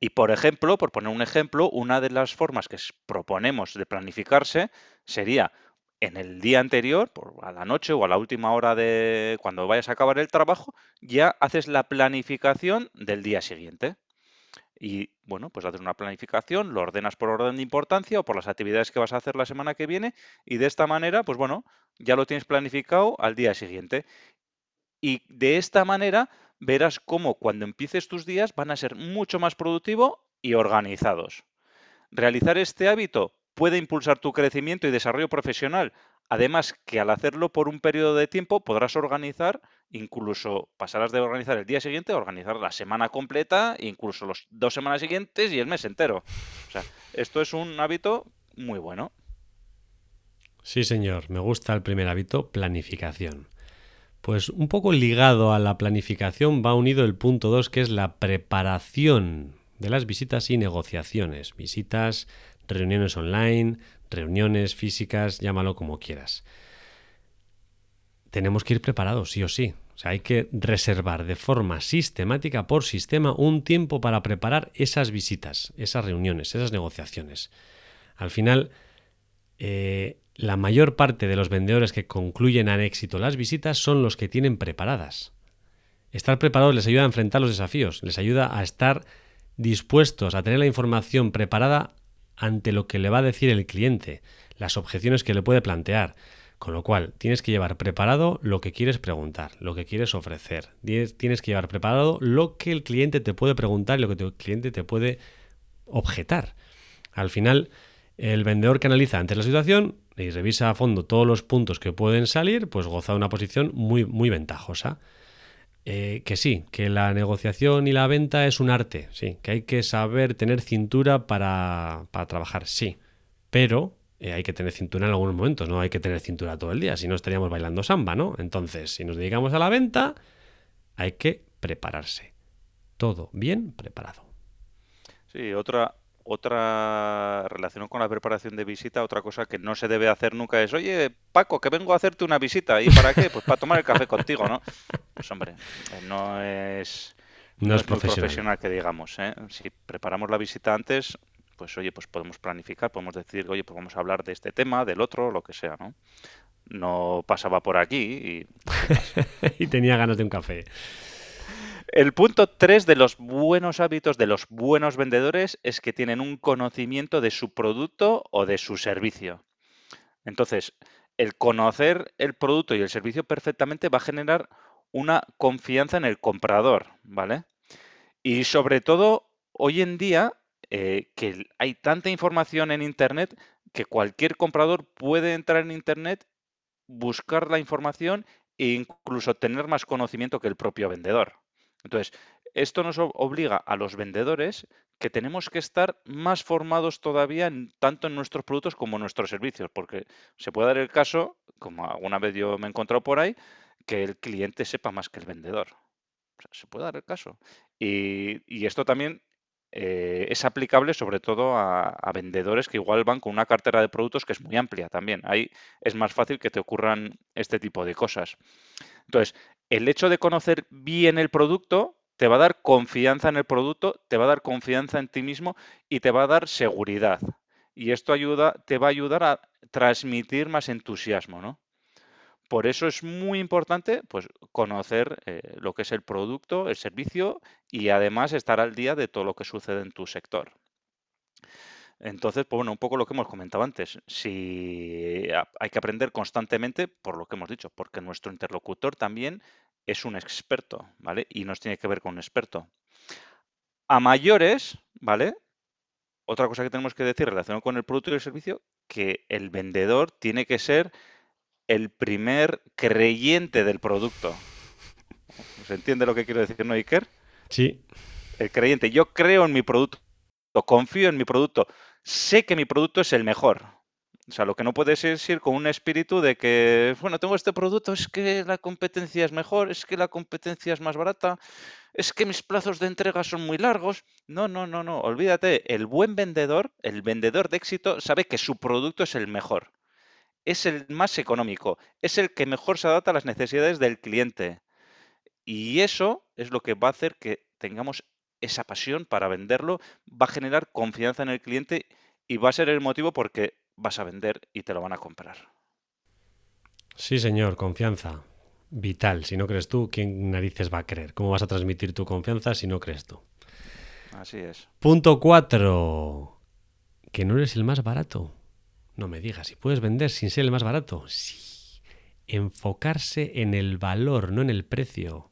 Y 0.00 0.10
por 0.10 0.30
ejemplo, 0.30 0.78
por 0.78 0.92
poner 0.92 1.12
un 1.14 1.22
ejemplo, 1.22 1.70
una 1.70 2.00
de 2.00 2.10
las 2.10 2.34
formas 2.34 2.68
que 2.68 2.78
proponemos 3.06 3.74
de 3.74 3.86
planificarse 3.86 4.70
sería 5.04 5.52
en 6.00 6.16
el 6.16 6.40
día 6.40 6.60
anterior, 6.60 7.10
a 7.42 7.52
la 7.52 7.64
noche 7.64 7.92
o 7.92 8.04
a 8.04 8.08
la 8.08 8.18
última 8.18 8.52
hora 8.52 8.74
de 8.74 9.36
cuando 9.42 9.66
vayas 9.66 9.88
a 9.88 9.92
acabar 9.92 10.18
el 10.18 10.28
trabajo, 10.28 10.74
ya 11.00 11.36
haces 11.40 11.66
la 11.68 11.84
planificación 11.84 12.90
del 12.94 13.22
día 13.22 13.40
siguiente. 13.40 13.96
Y 14.80 15.10
bueno, 15.24 15.50
pues 15.50 15.66
haces 15.66 15.80
una 15.80 15.94
planificación, 15.94 16.72
lo 16.72 16.82
ordenas 16.82 17.16
por 17.16 17.30
orden 17.30 17.56
de 17.56 17.62
importancia 17.62 18.20
o 18.20 18.24
por 18.24 18.36
las 18.36 18.46
actividades 18.46 18.92
que 18.92 19.00
vas 19.00 19.12
a 19.12 19.16
hacer 19.16 19.34
la 19.34 19.46
semana 19.46 19.74
que 19.74 19.86
viene 19.86 20.14
y 20.44 20.58
de 20.58 20.66
esta 20.66 20.86
manera, 20.86 21.24
pues 21.24 21.36
bueno, 21.36 21.64
ya 21.98 22.14
lo 22.16 22.26
tienes 22.26 22.44
planificado 22.44 23.16
al 23.18 23.34
día 23.34 23.54
siguiente. 23.54 24.06
Y 25.00 25.22
de 25.28 25.56
esta 25.56 25.84
manera 25.84 26.30
verás 26.60 27.00
cómo 27.00 27.34
cuando 27.34 27.64
empieces 27.64 28.08
tus 28.08 28.24
días 28.24 28.54
van 28.54 28.70
a 28.70 28.76
ser 28.76 28.94
mucho 28.94 29.38
más 29.38 29.54
productivos 29.54 30.12
y 30.42 30.54
organizados. 30.54 31.44
Realizar 32.10 32.56
este 32.58 32.88
hábito 32.88 33.32
puede 33.54 33.78
impulsar 33.78 34.18
tu 34.18 34.32
crecimiento 34.32 34.86
y 34.86 34.92
desarrollo 34.92 35.28
profesional. 35.28 35.92
Además 36.28 36.74
que 36.84 37.00
al 37.00 37.10
hacerlo 37.10 37.50
por 37.52 37.68
un 37.68 37.80
periodo 37.80 38.14
de 38.14 38.26
tiempo 38.26 38.60
podrás 38.60 38.96
organizar, 38.96 39.62
incluso 39.90 40.68
pasarás 40.76 41.10
de 41.12 41.20
organizar 41.20 41.56
el 41.56 41.64
día 41.64 41.80
siguiente 41.80 42.12
a 42.12 42.16
organizar 42.16 42.56
la 42.56 42.70
semana 42.70 43.08
completa, 43.08 43.76
incluso 43.78 44.26
las 44.26 44.46
dos 44.50 44.74
semanas 44.74 45.00
siguientes 45.00 45.52
y 45.52 45.58
el 45.58 45.66
mes 45.66 45.84
entero. 45.84 46.24
O 46.68 46.70
sea, 46.70 46.82
esto 47.14 47.40
es 47.40 47.54
un 47.54 47.80
hábito 47.80 48.26
muy 48.56 48.78
bueno. 48.78 49.12
Sí, 50.62 50.84
señor. 50.84 51.30
Me 51.30 51.38
gusta 51.38 51.72
el 51.72 51.82
primer 51.82 52.08
hábito, 52.08 52.50
planificación. 52.50 53.48
Pues 54.20 54.50
un 54.50 54.68
poco 54.68 54.92
ligado 54.92 55.54
a 55.54 55.58
la 55.58 55.78
planificación 55.78 56.62
va 56.62 56.74
unido 56.74 57.04
el 57.04 57.14
punto 57.14 57.48
2, 57.48 57.70
que 57.70 57.80
es 57.80 57.88
la 57.88 58.16
preparación 58.16 59.54
de 59.78 59.88
las 59.88 60.04
visitas 60.04 60.50
y 60.50 60.58
negociaciones. 60.58 61.56
Visitas, 61.56 62.28
reuniones 62.66 63.16
online, 63.16 63.78
reuniones 64.10 64.74
físicas, 64.74 65.38
llámalo 65.38 65.74
como 65.74 65.98
quieras. 65.98 66.44
Tenemos 68.30 68.64
que 68.64 68.74
ir 68.74 68.80
preparados, 68.80 69.30
sí 69.30 69.42
o 69.42 69.48
sí. 69.48 69.74
O 69.94 69.98
sea, 69.98 70.12
hay 70.12 70.20
que 70.20 70.48
reservar 70.52 71.24
de 71.24 71.34
forma 71.34 71.80
sistemática 71.80 72.66
por 72.66 72.84
sistema 72.84 73.32
un 73.32 73.62
tiempo 73.62 74.00
para 74.00 74.22
preparar 74.22 74.70
esas 74.74 75.10
visitas, 75.10 75.72
esas 75.76 76.04
reuniones, 76.04 76.54
esas 76.54 76.70
negociaciones. 76.70 77.50
Al 78.16 78.30
final, 78.30 78.70
eh, 79.58 80.18
la 80.36 80.56
mayor 80.56 80.94
parte 80.94 81.26
de 81.26 81.34
los 81.34 81.48
vendedores 81.48 81.92
que 81.92 82.06
concluyen 82.06 82.68
al 82.68 82.80
éxito 82.80 83.18
las 83.18 83.36
visitas 83.36 83.78
son 83.78 84.02
los 84.02 84.16
que 84.16 84.28
tienen 84.28 84.56
preparadas. 84.56 85.32
Estar 86.12 86.38
preparados 86.38 86.74
les 86.74 86.86
ayuda 86.86 87.02
a 87.02 87.06
enfrentar 87.06 87.40
los 87.40 87.50
desafíos, 87.50 88.02
les 88.02 88.18
ayuda 88.18 88.56
a 88.56 88.62
estar 88.62 89.04
dispuestos 89.58 90.34
a 90.34 90.42
tener 90.42 90.60
la 90.60 90.66
información 90.66 91.32
preparada 91.32 91.92
ante 92.38 92.72
lo 92.72 92.86
que 92.86 92.98
le 92.98 93.10
va 93.10 93.18
a 93.18 93.22
decir 93.22 93.50
el 93.50 93.66
cliente, 93.66 94.22
las 94.56 94.76
objeciones 94.76 95.24
que 95.24 95.34
le 95.34 95.42
puede 95.42 95.60
plantear. 95.60 96.14
Con 96.58 96.74
lo 96.74 96.82
cual, 96.82 97.12
tienes 97.18 97.40
que 97.40 97.52
llevar 97.52 97.76
preparado 97.76 98.40
lo 98.42 98.60
que 98.60 98.72
quieres 98.72 98.98
preguntar, 98.98 99.52
lo 99.60 99.74
que 99.74 99.84
quieres 99.84 100.14
ofrecer. 100.14 100.70
Tienes 100.84 101.42
que 101.42 101.50
llevar 101.52 101.68
preparado 101.68 102.18
lo 102.20 102.56
que 102.56 102.72
el 102.72 102.82
cliente 102.82 103.20
te 103.20 103.32
puede 103.32 103.54
preguntar 103.54 103.98
y 103.98 104.02
lo 104.02 104.08
que 104.08 104.24
el 104.24 104.32
cliente 104.32 104.72
te 104.72 104.82
puede 104.82 105.18
objetar. 105.86 106.56
Al 107.12 107.30
final, 107.30 107.70
el 108.16 108.42
vendedor 108.42 108.80
que 108.80 108.88
analiza 108.88 109.20
antes 109.20 109.36
la 109.36 109.44
situación 109.44 109.96
y 110.16 110.30
revisa 110.30 110.70
a 110.70 110.74
fondo 110.74 111.04
todos 111.04 111.26
los 111.26 111.44
puntos 111.44 111.78
que 111.78 111.92
pueden 111.92 112.26
salir, 112.26 112.68
pues 112.68 112.88
goza 112.88 113.12
de 113.12 113.18
una 113.18 113.28
posición 113.28 113.70
muy, 113.74 114.04
muy 114.04 114.28
ventajosa. 114.28 114.98
Eh, 115.90 116.20
que 116.22 116.36
sí, 116.36 116.66
que 116.70 116.90
la 116.90 117.14
negociación 117.14 117.88
y 117.88 117.92
la 117.92 118.06
venta 118.06 118.46
es 118.46 118.60
un 118.60 118.68
arte, 118.68 119.08
sí, 119.10 119.38
que 119.40 119.52
hay 119.52 119.62
que 119.62 119.82
saber 119.82 120.34
tener 120.34 120.60
cintura 120.60 121.26
para, 121.26 122.04
trabajar, 122.28 122.66
sí, 122.66 122.98
pero 123.48 123.96
eh, 124.20 124.34
hay 124.34 124.42
que 124.42 124.52
tener 124.52 124.70
cintura 124.72 125.06
en 125.06 125.12
algunos 125.12 125.34
momentos, 125.34 125.66
no 125.66 125.80
hay 125.80 125.88
que 125.88 125.98
tener 125.98 126.20
cintura 126.20 126.58
todo 126.58 126.72
el 126.72 126.80
día, 126.80 126.98
si 126.98 127.08
no 127.08 127.14
estaríamos 127.14 127.48
bailando 127.48 127.82
samba, 127.82 128.14
¿no? 128.14 128.34
Entonces, 128.36 128.90
si 128.90 129.06
nos 129.06 129.16
dedicamos 129.16 129.54
a 129.54 129.58
la 129.58 129.70
venta, 129.70 130.14
hay 130.96 131.12
que 131.12 131.42
prepararse. 131.58 132.34
Todo 132.98 133.30
bien 133.32 133.72
preparado. 133.72 134.26
Sí, 135.32 135.54
otra, 135.54 135.94
otra 136.30 137.46
relación 137.48 137.88
con 137.88 138.00
la 138.00 138.08
preparación 138.08 138.54
de 138.54 138.64
visita, 138.64 139.02
otra 139.02 139.22
cosa 139.22 139.46
que 139.46 139.58
no 139.58 139.74
se 139.74 139.88
debe 139.88 140.08
hacer 140.08 140.34
nunca 140.34 140.62
es, 140.62 140.74
oye, 140.74 141.10
Paco, 141.32 141.58
que 141.58 141.70
vengo 141.70 141.94
a 141.94 141.96
hacerte 141.96 142.24
una 142.24 142.38
visita. 142.38 142.82
¿Y 142.82 142.90
para 142.90 143.14
qué? 143.14 143.30
Pues 143.30 143.44
para 143.46 143.58
tomar 143.58 143.78
el 143.78 143.84
café 143.84 144.06
contigo, 144.06 144.46
¿no? 144.46 144.60
Pues 145.14 145.30
hombre, 145.30 145.52
eh, 145.52 146.00
no 146.06 146.42
es, 146.42 147.16
no, 147.60 147.74
es, 147.74 147.82
profesional. 147.82 148.58
que 148.58 148.68
digamos. 148.68 149.18
¿eh? 149.18 149.34
Si 149.48 149.70
preparamos 149.70 150.30
la 150.30 150.36
visita 150.36 150.74
antes, 150.74 151.16
pues 151.56 151.76
oye, 151.78 151.92
pues 151.92 152.06
podemos 152.06 152.38
planificar, 152.38 152.90
podemos 152.90 153.14
decir, 153.14 153.48
oye, 153.48 153.64
pues 153.64 153.74
vamos 153.74 153.96
a 153.96 154.00
hablar 154.00 154.22
de 154.22 154.32
este 154.32 154.52
tema, 154.52 154.84
del 154.84 155.00
otro, 155.00 155.30
lo 155.30 155.40
que 155.40 155.54
sea, 155.54 155.76
¿no? 155.80 155.94
No 156.66 157.24
pasaba 157.26 157.62
por 157.62 157.78
aquí 157.78 157.96
y... 157.96 158.46
y 159.58 159.66
tenía 159.68 159.96
ganas 159.96 160.18
de 160.18 160.24
un 160.24 160.28
café. 160.28 160.66
El 161.90 162.12
punto 162.12 162.46
3 162.50 162.84
de 162.84 162.96
los 162.96 163.16
buenos 163.16 163.80
hábitos 163.80 164.18
de 164.18 164.26
los 164.26 164.46
buenos 164.50 164.98
vendedores 164.98 165.58
es 165.62 165.80
que 165.80 165.94
tienen 165.94 166.20
un 166.20 166.36
conocimiento 166.36 167.22
de 167.22 167.30
su 167.30 167.54
producto 167.54 168.24
o 168.30 168.44
de 168.44 168.58
su 168.58 168.76
servicio. 168.76 169.42
Entonces, 170.26 170.74
el 171.16 171.34
conocer 171.36 172.12
el 172.18 172.34
producto 172.34 172.74
y 172.74 172.82
el 172.82 172.90
servicio 172.90 173.24
perfectamente 173.24 173.88
va 173.88 173.96
a 173.98 174.02
generar 174.02 174.50
una 174.92 175.22
confianza 175.38 175.96
en 175.96 176.04
el 176.04 176.20
comprador, 176.20 176.88
¿vale? 177.04 177.44
Y 178.22 178.44
sobre 178.44 178.82
todo, 178.82 179.30
hoy 179.52 179.80
en 179.80 179.96
día, 179.96 180.34
eh, 180.68 181.10
que 181.16 181.46
hay 181.58 181.74
tanta 181.74 182.10
información 182.10 182.70
en 182.70 182.82
Internet 182.82 183.34
que 183.72 183.86
cualquier 183.86 184.36
comprador 184.36 184.84
puede 184.84 185.32
entrar 185.32 185.62
en 185.62 185.70
Internet, 185.70 186.26
buscar 186.86 187.50
la 187.50 187.58
información 187.58 188.26
e 188.58 188.66
incluso 188.74 189.34
tener 189.34 189.68
más 189.68 189.86
conocimiento 189.86 190.38
que 190.38 190.48
el 190.48 190.56
propio 190.56 190.90
vendedor. 190.90 191.32
Entonces, 191.88 192.12
esto 192.52 192.82
nos 192.82 192.98
obliga 192.98 193.56
a 193.56 193.74
los 193.76 193.96
vendedores 193.96 194.66
que 194.98 195.08
tenemos 195.08 195.48
que 195.48 195.58
estar 195.58 195.98
más 196.04 196.44
formados 196.44 197.00
todavía 197.00 197.50
tanto 197.78 198.08
en 198.08 198.14
nuestros 198.14 198.44
productos 198.44 198.76
como 198.76 198.96
en 198.96 199.00
nuestros 199.00 199.30
servicios, 199.30 199.70
porque 199.72 200.06
se 200.36 200.52
puede 200.52 200.68
dar 200.68 200.76
el 200.76 200.90
caso, 200.90 201.38
como 201.58 201.90
alguna 201.90 202.18
vez 202.18 202.34
yo 202.34 202.58
me 202.58 202.66
he 202.66 202.68
encontrado 202.68 203.02
por 203.02 203.18
ahí, 203.18 203.34
que 203.86 204.04
el 204.04 204.18
cliente 204.18 204.66
sepa 204.66 204.90
más 204.90 205.08
que 205.08 205.20
el 205.20 205.24
vendedor. 205.24 205.68
se 206.52 206.66
puede 206.66 206.84
dar 206.84 206.96
el 206.96 207.04
caso. 207.04 207.38
Y, 207.78 208.66
esto 208.66 208.84
también 208.84 209.22
eh, 209.72 210.26
es 210.28 210.44
aplicable 210.44 210.92
sobre 210.92 211.20
todo 211.20 211.56
a, 211.56 212.12
vendedores 212.12 212.68
que 212.68 212.76
igual 212.76 213.04
van 213.04 213.20
con 213.20 213.32
una 213.32 213.46
cartera 213.46 213.80
de 213.80 213.88
productos 213.88 214.26
que 214.26 214.34
es 214.34 214.42
muy 214.42 214.56
amplia 214.56 214.90
también. 214.90 215.22
Ahí 215.24 215.50
es 215.80 215.94
más 215.94 216.12
fácil 216.12 216.38
que 216.38 216.50
te 216.50 216.60
ocurran 216.60 217.18
este 217.34 217.58
tipo 217.58 217.86
de 217.86 217.94
cosas. 217.94 218.36
Entonces, 219.06 219.34
el 219.70 219.88
hecho 219.88 220.08
de 220.08 220.18
conocer 220.18 220.66
bien 220.70 221.18
el 221.18 221.28
producto 221.28 221.96
te 222.16 222.26
va 222.26 222.36
a 222.36 222.40
dar 222.40 222.62
confianza 222.62 223.28
en 223.28 223.36
el 223.36 223.44
producto, 223.44 224.00
te 224.08 224.16
va 224.16 224.24
a 224.24 224.28
dar 224.28 224.42
confianza 224.42 224.98
en 224.98 225.08
ti 225.08 225.22
mismo 225.22 225.56
y 225.88 226.00
te 226.00 226.10
va 226.10 226.24
a 226.24 226.26
dar 226.26 226.48
seguridad. 226.48 227.20
Y 227.74 227.92
esto 227.92 228.14
te 228.66 228.78
va 228.78 228.88
a 228.88 228.90
ayudar 228.90 229.22
a 229.22 229.40
transmitir 229.70 230.48
más 230.48 230.68
entusiasmo, 230.68 231.40
¿no? 231.40 231.60
Por 232.48 232.66
eso 232.66 232.86
es 232.86 233.04
muy 233.04 233.38
importante 233.38 234.02
pues, 234.08 234.26
conocer 234.52 235.18
eh, 235.26 235.42
lo 235.60 235.74
que 235.74 235.82
es 235.82 235.92
el 235.92 236.02
producto, 236.02 236.68
el 236.68 236.76
servicio 236.76 237.40
y 237.70 237.90
además 237.90 238.32
estar 238.32 238.58
al 238.58 238.74
día 238.74 238.94
de 238.94 239.06
todo 239.06 239.22
lo 239.22 239.34
que 239.34 239.44
sucede 239.44 239.82
en 239.82 239.92
tu 239.92 240.06
sector. 240.06 240.52
Entonces, 242.00 242.44
pues 242.44 242.58
bueno, 242.58 242.72
un 242.72 242.78
poco 242.78 242.96
lo 242.96 243.06
que 243.06 243.14
hemos 243.14 243.26
comentado 243.26 243.64
antes. 243.64 243.98
Si 244.06 245.26
hay 245.58 245.70
que 245.70 245.78
aprender 245.78 246.12
constantemente 246.12 246.86
por 246.86 247.16
lo 247.16 247.26
que 247.26 247.36
hemos 247.36 247.48
dicho, 247.48 247.70
porque 247.70 248.00
nuestro 248.00 248.30
interlocutor 248.30 248.94
también 248.94 249.42
es 249.86 250.04
un 250.04 250.16
experto, 250.16 250.88
¿vale? 250.98 251.26
Y 251.28 251.44
nos 251.44 251.60
tiene 251.60 251.78
que 251.78 251.88
ver 251.88 252.00
con 252.00 252.12
un 252.12 252.18
experto. 252.18 252.68
A 253.88 254.00
mayores, 254.00 254.78
¿vale? 254.94 255.34
Otra 256.24 256.46
cosa 256.46 256.62
que 256.62 256.70
tenemos 256.70 256.94
que 256.94 257.04
decir 257.04 257.28
relacionado 257.28 257.62
con 257.62 257.76
el 257.76 257.84
producto 257.84 258.10
y 258.10 258.14
el 258.14 258.20
servicio, 258.20 258.62
que 258.86 259.24
el 259.28 259.50
vendedor 259.50 260.10
tiene 260.10 260.46
que 260.46 260.58
ser 260.58 260.92
el 261.66 261.90
primer 261.90 262.62
creyente 262.76 263.64
del 263.64 263.80
producto. 263.80 264.36
¿Se 265.66 265.74
entiende 265.74 266.06
lo 266.06 266.14
que 266.14 266.24
quiero 266.24 266.40
decir, 266.40 266.64
no, 266.64 266.74
Iker? 266.74 267.06
Sí. 267.48 267.82
El 268.38 268.50
creyente. 268.50 268.90
Yo 268.90 269.06
creo 269.12 269.46
en 269.46 269.52
mi 269.52 269.62
producto, 269.62 269.98
confío 270.66 271.08
en 271.08 271.16
mi 271.16 271.24
producto 271.24 271.66
sé 272.04 272.44
que 272.44 272.56
mi 272.56 272.64
producto 272.64 273.00
es 273.00 273.12
el 273.12 273.24
mejor. 273.24 273.78
O 274.28 274.32
sea, 274.32 274.44
lo 274.44 274.54
que 274.54 274.64
no 274.64 274.74
puedes 274.74 275.04
es 275.04 275.26
ir 275.30 275.40
con 275.40 275.54
un 275.54 275.66
espíritu 275.66 276.20
de 276.20 276.36
que, 276.36 276.94
bueno, 277.00 277.18
tengo 277.18 277.34
este 277.34 277.54
producto, 277.54 277.94
es 277.94 278.08
que 278.08 278.44
la 278.44 278.58
competencia 278.58 279.24
es 279.24 279.32
mejor, 279.32 279.70
es 279.70 279.86
que 279.86 279.96
la 279.96 280.08
competencia 280.08 280.74
es 280.74 280.82
más 280.82 280.98
barata, 280.98 281.38
es 281.94 282.12
que 282.12 282.26
mis 282.26 282.42
plazos 282.42 282.78
de 282.78 282.88
entrega 282.88 283.24
son 283.24 283.46
muy 283.46 283.56
largos. 283.56 284.04
No, 284.26 284.46
no, 284.46 284.66
no, 284.66 284.82
no, 284.82 285.00
olvídate, 285.00 285.74
el 285.74 285.86
buen 285.86 286.14
vendedor, 286.14 286.72
el 286.82 287.00
vendedor 287.00 287.48
de 287.48 287.56
éxito, 287.56 288.02
sabe 288.02 288.24
que 288.26 288.36
su 288.36 288.56
producto 288.58 289.04
es 289.04 289.14
el 289.14 289.28
mejor, 289.28 289.72
es 290.44 290.66
el 290.66 290.84
más 290.90 291.18
económico, 291.18 291.78
es 292.02 292.18
el 292.18 292.34
que 292.34 292.44
mejor 292.44 292.76
se 292.76 292.88
adapta 292.88 293.12
a 293.12 293.14
las 293.14 293.24
necesidades 293.24 293.78
del 293.78 293.98
cliente. 293.98 294.60
Y 295.46 295.80
eso 295.80 296.26
es 296.36 296.50
lo 296.50 296.60
que 296.60 296.74
va 296.74 296.88
a 296.88 296.90
hacer 296.90 297.16
que 297.16 297.46
tengamos 297.56 298.04
esa 298.40 298.64
pasión 298.64 299.04
para 299.04 299.28
venderlo, 299.28 299.80
va 300.10 300.26
a 300.26 300.32
generar 300.32 300.70
confianza 300.72 301.22
en 301.22 301.28
el 301.30 301.40
cliente 301.40 301.86
y 302.26 302.36
va 302.36 302.50
a 302.50 302.52
ser 302.52 302.68
el 302.68 302.80
motivo 302.80 303.12
porque 303.12 303.54
vas 303.76 303.98
a 303.98 304.04
vender 304.04 304.48
y 304.52 304.62
te 304.62 304.74
lo 304.74 304.80
van 304.80 304.92
a 304.92 304.98
comprar. 304.98 305.36
Sí, 306.94 307.18
señor, 307.18 307.56
confianza. 307.56 308.22
Vital. 308.70 309.24
Si 309.24 309.36
no 309.36 309.46
crees 309.46 309.68
tú, 309.68 309.88
¿quién 309.90 310.30
narices 310.30 310.72
va 310.72 310.78
a 310.78 310.86
creer? 310.86 311.14
¿Cómo 311.14 311.30
vas 311.30 311.42
a 311.42 311.46
transmitir 311.46 311.94
tu 311.94 312.04
confianza 312.04 312.54
si 312.54 312.66
no 312.66 312.80
crees 312.80 313.04
tú? 313.04 313.20
Así 314.12 314.38
es. 314.38 314.68
Punto 314.78 315.20
4. 315.20 316.40
Que 317.12 317.24
no 317.24 317.36
eres 317.36 317.56
el 317.56 317.64
más 317.64 317.82
barato. 317.82 318.34
No 318.96 319.08
me 319.08 319.20
digas, 319.20 319.46
si 319.46 319.56
puedes 319.56 319.80
vender 319.80 320.10
sin 320.10 320.30
ser 320.30 320.44
el 320.44 320.50
más 320.50 320.64
barato. 320.64 321.04
Sí. 321.08 321.80
Enfocarse 322.26 323.40
en 323.40 323.54
el 323.54 323.78
valor, 323.78 324.32
no 324.32 324.42
en 324.42 324.50
el 324.50 324.64
precio. 324.64 325.30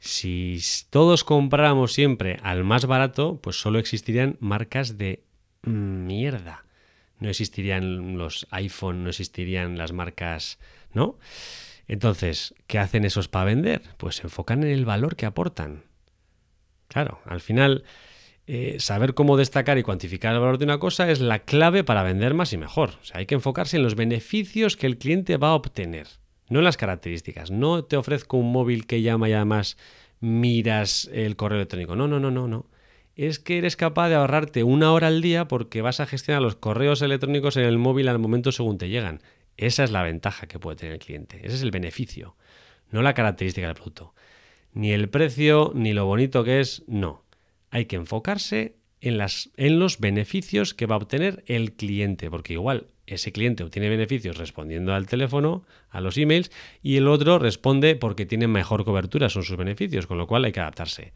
Si 0.00 0.58
todos 0.88 1.24
compráramos 1.24 1.92
siempre 1.92 2.38
al 2.42 2.64
más 2.64 2.86
barato, 2.86 3.38
pues 3.42 3.60
solo 3.60 3.78
existirían 3.78 4.38
marcas 4.40 4.96
de 4.96 5.24
mierda. 5.62 6.64
No 7.18 7.28
existirían 7.28 8.16
los 8.16 8.46
iPhone, 8.50 9.04
no 9.04 9.10
existirían 9.10 9.76
las 9.76 9.92
marcas, 9.92 10.58
¿no? 10.94 11.18
Entonces, 11.86 12.54
¿qué 12.66 12.78
hacen 12.78 13.04
esos 13.04 13.28
para 13.28 13.44
vender? 13.44 13.82
Pues 13.98 14.16
se 14.16 14.22
enfocan 14.22 14.62
en 14.62 14.70
el 14.70 14.86
valor 14.86 15.16
que 15.16 15.26
aportan. 15.26 15.84
Claro, 16.88 17.20
al 17.26 17.42
final, 17.42 17.84
eh, 18.46 18.76
saber 18.80 19.12
cómo 19.12 19.36
destacar 19.36 19.76
y 19.76 19.82
cuantificar 19.82 20.32
el 20.32 20.40
valor 20.40 20.56
de 20.56 20.64
una 20.64 20.78
cosa 20.78 21.10
es 21.10 21.20
la 21.20 21.40
clave 21.40 21.84
para 21.84 22.02
vender 22.02 22.32
más 22.32 22.54
y 22.54 22.56
mejor. 22.56 22.94
O 23.02 23.04
sea, 23.04 23.18
hay 23.18 23.26
que 23.26 23.34
enfocarse 23.34 23.76
en 23.76 23.82
los 23.82 23.96
beneficios 23.96 24.78
que 24.78 24.86
el 24.86 24.96
cliente 24.96 25.36
va 25.36 25.48
a 25.48 25.54
obtener 25.54 26.06
no 26.50 26.60
las 26.60 26.76
características. 26.76 27.50
No 27.50 27.84
te 27.84 27.96
ofrezco 27.96 28.36
un 28.36 28.52
móvil 28.52 28.86
que 28.86 29.00
llama 29.00 29.28
y 29.28 29.32
además 29.32 29.78
miras 30.20 31.08
el 31.14 31.36
correo 31.36 31.56
electrónico. 31.56 31.96
No, 31.96 32.06
no, 32.06 32.20
no, 32.20 32.30
no, 32.30 32.46
no. 32.46 32.66
es 33.16 33.38
que 33.38 33.58
eres 33.58 33.76
capaz 33.76 34.08
de 34.10 34.16
ahorrarte 34.16 34.64
una 34.64 34.92
hora 34.92 35.06
al 35.06 35.22
día 35.22 35.48
porque 35.48 35.80
vas 35.80 36.00
a 36.00 36.06
gestionar 36.06 36.42
los 36.42 36.56
correos 36.56 37.00
electrónicos 37.00 37.56
en 37.56 37.64
el 37.64 37.78
móvil 37.78 38.08
al 38.08 38.18
momento 38.18 38.52
según 38.52 38.76
te 38.76 38.88
llegan. 38.88 39.22
Esa 39.56 39.84
es 39.84 39.90
la 39.90 40.02
ventaja 40.02 40.46
que 40.46 40.58
puede 40.58 40.76
tener 40.76 40.94
el 40.94 41.00
cliente, 41.00 41.38
ese 41.44 41.56
es 41.56 41.62
el 41.62 41.70
beneficio, 41.70 42.36
no 42.90 43.02
la 43.02 43.14
característica 43.14 43.66
del 43.66 43.76
producto. 43.76 44.14
Ni 44.72 44.92
el 44.92 45.10
precio, 45.10 45.72
ni 45.74 45.92
lo 45.92 46.06
bonito 46.06 46.44
que 46.44 46.60
es, 46.60 46.82
no. 46.86 47.24
Hay 47.70 47.84
que 47.86 47.96
enfocarse 47.96 48.76
en, 49.00 49.78
los 49.78 49.98
beneficios 49.98 50.74
que 50.74 50.86
va 50.86 50.94
a 50.94 50.98
obtener 50.98 51.42
el 51.46 51.72
cliente, 51.72 52.30
porque 52.30 52.54
igual 52.54 52.88
ese 53.06 53.32
cliente 53.32 53.64
obtiene 53.64 53.88
beneficios 53.88 54.36
respondiendo 54.36 54.94
al 54.94 55.06
teléfono, 55.06 55.64
a 55.88 56.00
los 56.00 56.16
emails, 56.16 56.50
y 56.82 56.96
el 56.96 57.08
otro 57.08 57.38
responde 57.38 57.96
porque 57.96 58.26
tiene 58.26 58.46
mejor 58.46 58.84
cobertura, 58.84 59.28
son 59.28 59.42
sus 59.42 59.56
beneficios, 59.56 60.06
con 60.06 60.18
lo 60.18 60.26
cual 60.26 60.44
hay 60.44 60.52
que 60.52 60.60
adaptarse. 60.60 61.12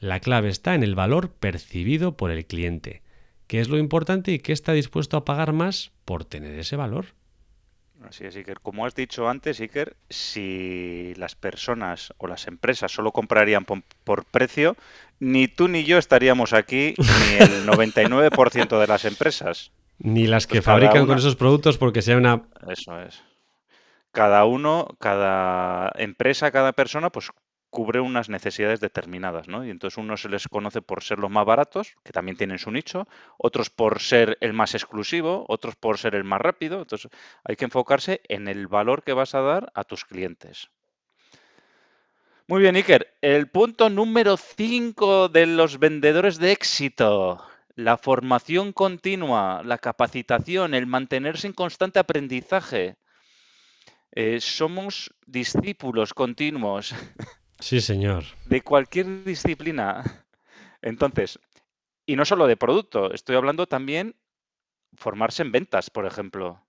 La 0.00 0.20
clave 0.20 0.48
está 0.48 0.74
en 0.74 0.82
el 0.82 0.94
valor 0.94 1.30
percibido 1.30 2.16
por 2.16 2.30
el 2.30 2.46
cliente, 2.46 3.02
qué 3.46 3.60
es 3.60 3.68
lo 3.68 3.78
importante 3.78 4.32
y 4.32 4.38
qué 4.38 4.52
está 4.52 4.72
dispuesto 4.72 5.16
a 5.16 5.24
pagar 5.24 5.52
más 5.52 5.92
por 6.04 6.24
tener 6.24 6.58
ese 6.58 6.76
valor. 6.76 7.06
Así 8.04 8.24
es, 8.24 8.36
Iker. 8.36 8.60
Como 8.60 8.86
has 8.86 8.94
dicho 8.94 9.28
antes, 9.28 9.60
Iker, 9.60 9.96
si 10.08 11.14
las 11.16 11.34
personas 11.34 12.12
o 12.18 12.26
las 12.26 12.46
empresas 12.46 12.92
solo 12.92 13.12
comprarían 13.12 13.64
por, 13.64 14.24
precio, 14.26 14.76
ni 15.18 15.48
tú 15.48 15.68
ni 15.68 15.84
yo 15.84 15.98
estaríamos 15.98 16.52
aquí, 16.52 16.94
ni 16.98 17.44
el 17.44 17.66
99% 17.66 18.78
de 18.78 18.86
las 18.86 19.04
empresas. 19.04 19.72
Ni 19.98 20.26
las 20.26 20.46
que 20.46 20.62
fabrican 20.62 21.06
con 21.06 21.18
esos 21.18 21.36
productos 21.36 21.78
porque 21.78 22.02
sea 22.02 22.16
una... 22.16 22.42
Eso 22.68 23.00
es. 23.00 23.22
Cada 24.12 24.44
uno, 24.44 24.88
cada 24.98 25.90
empresa, 25.96 26.50
cada 26.50 26.72
persona, 26.72 27.10
pues 27.10 27.30
cubre 27.76 28.00
unas 28.00 28.30
necesidades 28.30 28.80
determinadas, 28.80 29.48
¿no? 29.48 29.62
Y 29.62 29.68
entonces 29.68 29.98
unos 29.98 30.22
se 30.22 30.30
les 30.30 30.48
conoce 30.48 30.80
por 30.80 31.02
ser 31.02 31.18
los 31.18 31.30
más 31.30 31.44
baratos, 31.44 31.94
que 32.02 32.10
también 32.10 32.38
tienen 32.38 32.58
su 32.58 32.70
nicho, 32.70 33.06
otros 33.36 33.68
por 33.68 34.00
ser 34.00 34.38
el 34.40 34.54
más 34.54 34.74
exclusivo, 34.74 35.44
otros 35.46 35.76
por 35.76 35.98
ser 35.98 36.14
el 36.14 36.24
más 36.24 36.40
rápido. 36.40 36.78
Entonces 36.78 37.10
hay 37.44 37.54
que 37.54 37.66
enfocarse 37.66 38.22
en 38.30 38.48
el 38.48 38.66
valor 38.66 39.04
que 39.04 39.12
vas 39.12 39.34
a 39.34 39.42
dar 39.42 39.70
a 39.74 39.84
tus 39.84 40.06
clientes. 40.06 40.70
Muy 42.46 42.62
bien, 42.62 42.76
Iker. 42.76 43.12
El 43.20 43.50
punto 43.50 43.90
número 43.90 44.38
5 44.38 45.28
de 45.28 45.44
los 45.44 45.78
vendedores 45.78 46.38
de 46.38 46.52
éxito. 46.52 47.44
La 47.74 47.98
formación 47.98 48.72
continua, 48.72 49.62
la 49.62 49.76
capacitación, 49.76 50.72
el 50.72 50.86
mantenerse 50.86 51.46
en 51.46 51.52
constante 51.52 51.98
aprendizaje. 51.98 52.96
Eh, 54.12 54.40
somos 54.40 55.14
discípulos 55.26 56.14
continuos. 56.14 56.94
Sí, 57.58 57.80
señor. 57.80 58.24
De 58.44 58.60
cualquier 58.62 59.24
disciplina. 59.24 60.02
Entonces, 60.82 61.38
y 62.04 62.16
no 62.16 62.24
solo 62.24 62.46
de 62.46 62.56
producto, 62.56 63.12
estoy 63.12 63.36
hablando 63.36 63.66
también 63.66 64.14
formarse 64.94 65.42
en 65.42 65.52
ventas, 65.52 65.90
por 65.90 66.06
ejemplo. 66.06 66.62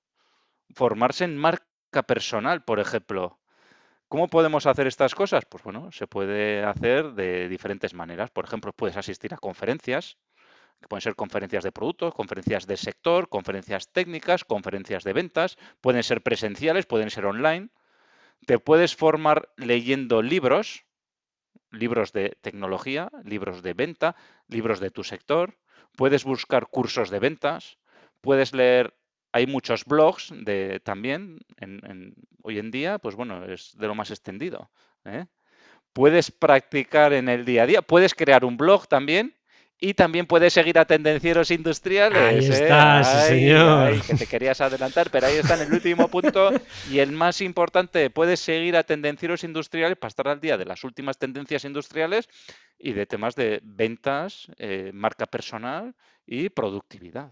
Formarse 0.74 1.24
en 1.24 1.38
marca 1.38 2.03
personal, 2.08 2.63
por 2.63 2.79
ejemplo. 2.79 3.39
¿Cómo 4.08 4.29
podemos 4.29 4.65
hacer 4.65 4.88
estas 4.88 5.15
cosas? 5.15 5.44
Pues 5.46 5.63
bueno, 5.63 5.91
se 5.91 6.08
puede 6.08 6.63
hacer 6.63 7.13
de 7.13 7.50
diferentes 7.50 7.94
maneras. 7.94 8.32
Por 8.32 8.46
ejemplo, 8.46 8.72
puedes 8.72 8.96
asistir 8.96 9.34
a 9.34 9.38
conferencias, 9.38 10.17
que 10.79 10.88
pueden 10.88 11.01
ser 11.01 11.15
conferencias 11.15 11.63
de 11.63 11.72
productos, 11.72 12.13
conferencias 12.13 12.65
de 12.67 12.77
sector, 12.77 13.27
conferencias 13.27 13.91
técnicas, 13.91 14.46
conferencias 14.46 15.03
de 15.03 15.13
ventas, 15.13 15.58
pueden 15.82 16.03
ser 16.03 16.22
presenciales, 16.22 16.86
pueden 16.86 17.10
ser 17.10 17.25
online. 17.25 17.70
Te 18.47 18.59
puedes 18.59 18.95
formar 18.95 19.49
leyendo 19.57 20.21
libros, 20.21 20.85
libros 21.69 22.13
de 22.13 22.37
tecnología, 22.39 23.11
libros 23.25 23.61
de 23.61 23.73
venta, 23.73 24.15
libros 24.47 24.79
de 24.79 24.89
tu 24.89 25.03
sector. 25.03 25.57
Puedes 25.97 26.23
buscar 26.23 26.67
cursos 26.67 27.09
de 27.09 27.19
ventas. 27.19 27.77
Puedes 28.21 28.53
leer, 28.53 28.97
hay 29.33 29.47
muchos 29.47 29.83
blogs 29.83 30.31
de, 30.33 30.79
también 30.79 31.39
hoy 32.41 32.57
en 32.57 32.71
día, 32.71 32.99
pues 32.99 33.15
bueno, 33.15 33.43
es 33.43 33.75
de 33.77 33.86
lo 33.86 33.95
más 33.95 34.12
extendido. 34.12 34.71
¿eh? 35.03 35.25
Puedes 35.91 36.31
practicar 36.31 37.12
en 37.12 37.27
el 37.27 37.43
día 37.43 37.63
a 37.63 37.67
día. 37.67 37.81
Puedes 37.81 38.15
crear 38.15 38.45
un 38.45 38.55
blog 38.55 38.88
también 38.88 39.37
y 39.79 39.93
también 39.93 40.25
puedes 40.25 40.53
seguir 40.53 40.79
a 40.79 40.85
tendencieros 40.85 41.51
industriales. 41.51 42.17
Ahí 42.17 42.45
¿eh? 42.45 42.63
está, 42.63 43.03
señor. 43.03 44.01
que 44.01 44.15
te 44.15 44.25
querías 44.25 44.59
adelantar, 44.59 45.11
pero 45.11 45.27
ahí 45.27 45.35
está 45.35 45.55
en 45.55 45.67
el 45.67 45.73
último 45.73 46.07
punto. 46.07 46.51
Y 46.91 46.99
el 46.99 47.11
más 47.11 47.41
importante, 47.41 48.09
puedes 48.09 48.39
seguir 48.39 48.75
a 48.75 48.83
tendencieros 48.83 49.43
industriales 49.43 49.97
para 49.97 50.09
estar 50.09 50.27
al 50.27 50.39
día 50.39 50.57
de 50.57 50.65
las 50.65 50.83
últimas 50.83 51.17
tendencias 51.19 51.63
industriales 51.63 52.27
y 52.79 52.93
de 52.93 53.05
temas 53.05 53.35
de 53.35 53.59
ventas, 53.63 54.47
eh, 54.57 54.91
marca 54.93 55.27
personal 55.27 55.93
y 56.25 56.49
productividad. 56.49 57.31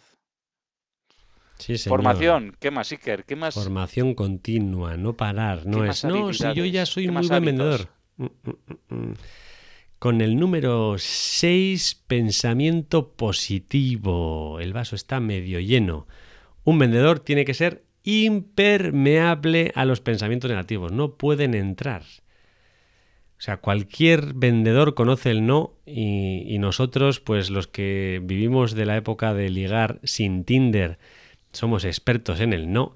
Sí, 1.58 1.78
señor. 1.78 1.98
Formación, 1.98 2.56
¿qué 2.60 2.70
más, 2.70 2.92
Iker? 2.92 3.24
¿Qué 3.24 3.36
más? 3.36 3.56
Formación 3.56 4.14
continua, 4.14 4.98
no 4.98 5.14
parar, 5.14 5.66
no 5.66 5.86
es. 5.86 6.04
No, 6.04 6.34
si 6.34 6.54
yo 6.54 6.66
ya 6.66 6.86
soy 6.86 7.08
muy 7.08 7.28
buen 7.28 7.46
vendedor. 7.46 7.88
Mm, 8.18 8.26
mm, 8.26 8.96
mm, 8.96 9.14
con 10.00 10.22
el 10.22 10.38
número 10.38 10.96
6, 10.98 12.04
pensamiento 12.08 13.14
positivo. 13.14 14.60
El 14.60 14.74
vaso 14.74 14.96
está 14.96 15.20
medio 15.20 15.60
lleno. 15.60 16.08
Un 16.64 16.80
vendedor 16.80 17.20
tiene 17.20 17.46
que 17.46 17.54
ser 17.54 17.84
impermeable 18.04 19.72
a 19.76 19.86
los 19.86 20.02
pensamientos 20.02 20.50
negativos. 20.50 20.92
No 20.92 21.16
pueden 21.16 21.54
entrar. 21.54 22.04
O 23.38 23.42
sea, 23.42 23.58
cualquier 23.58 24.34
vendedor 24.34 24.96
conoce 24.96 25.32
el 25.32 25.46
no 25.46 25.74
y, 25.86 26.44
y, 26.48 26.58
nosotros, 26.58 27.20
pues 27.20 27.50
los 27.50 27.68
que 27.68 28.22
vivimos 28.24 28.76
de 28.76 28.86
la 28.86 28.96
época 28.96 29.34
de 29.34 29.50
ligar 29.50 30.00
sin 30.04 30.46
Tinder, 30.46 31.00
somos 31.52 31.84
expertos 31.84 32.40
en 32.40 32.54
el 32.54 32.72
no. 32.72 32.96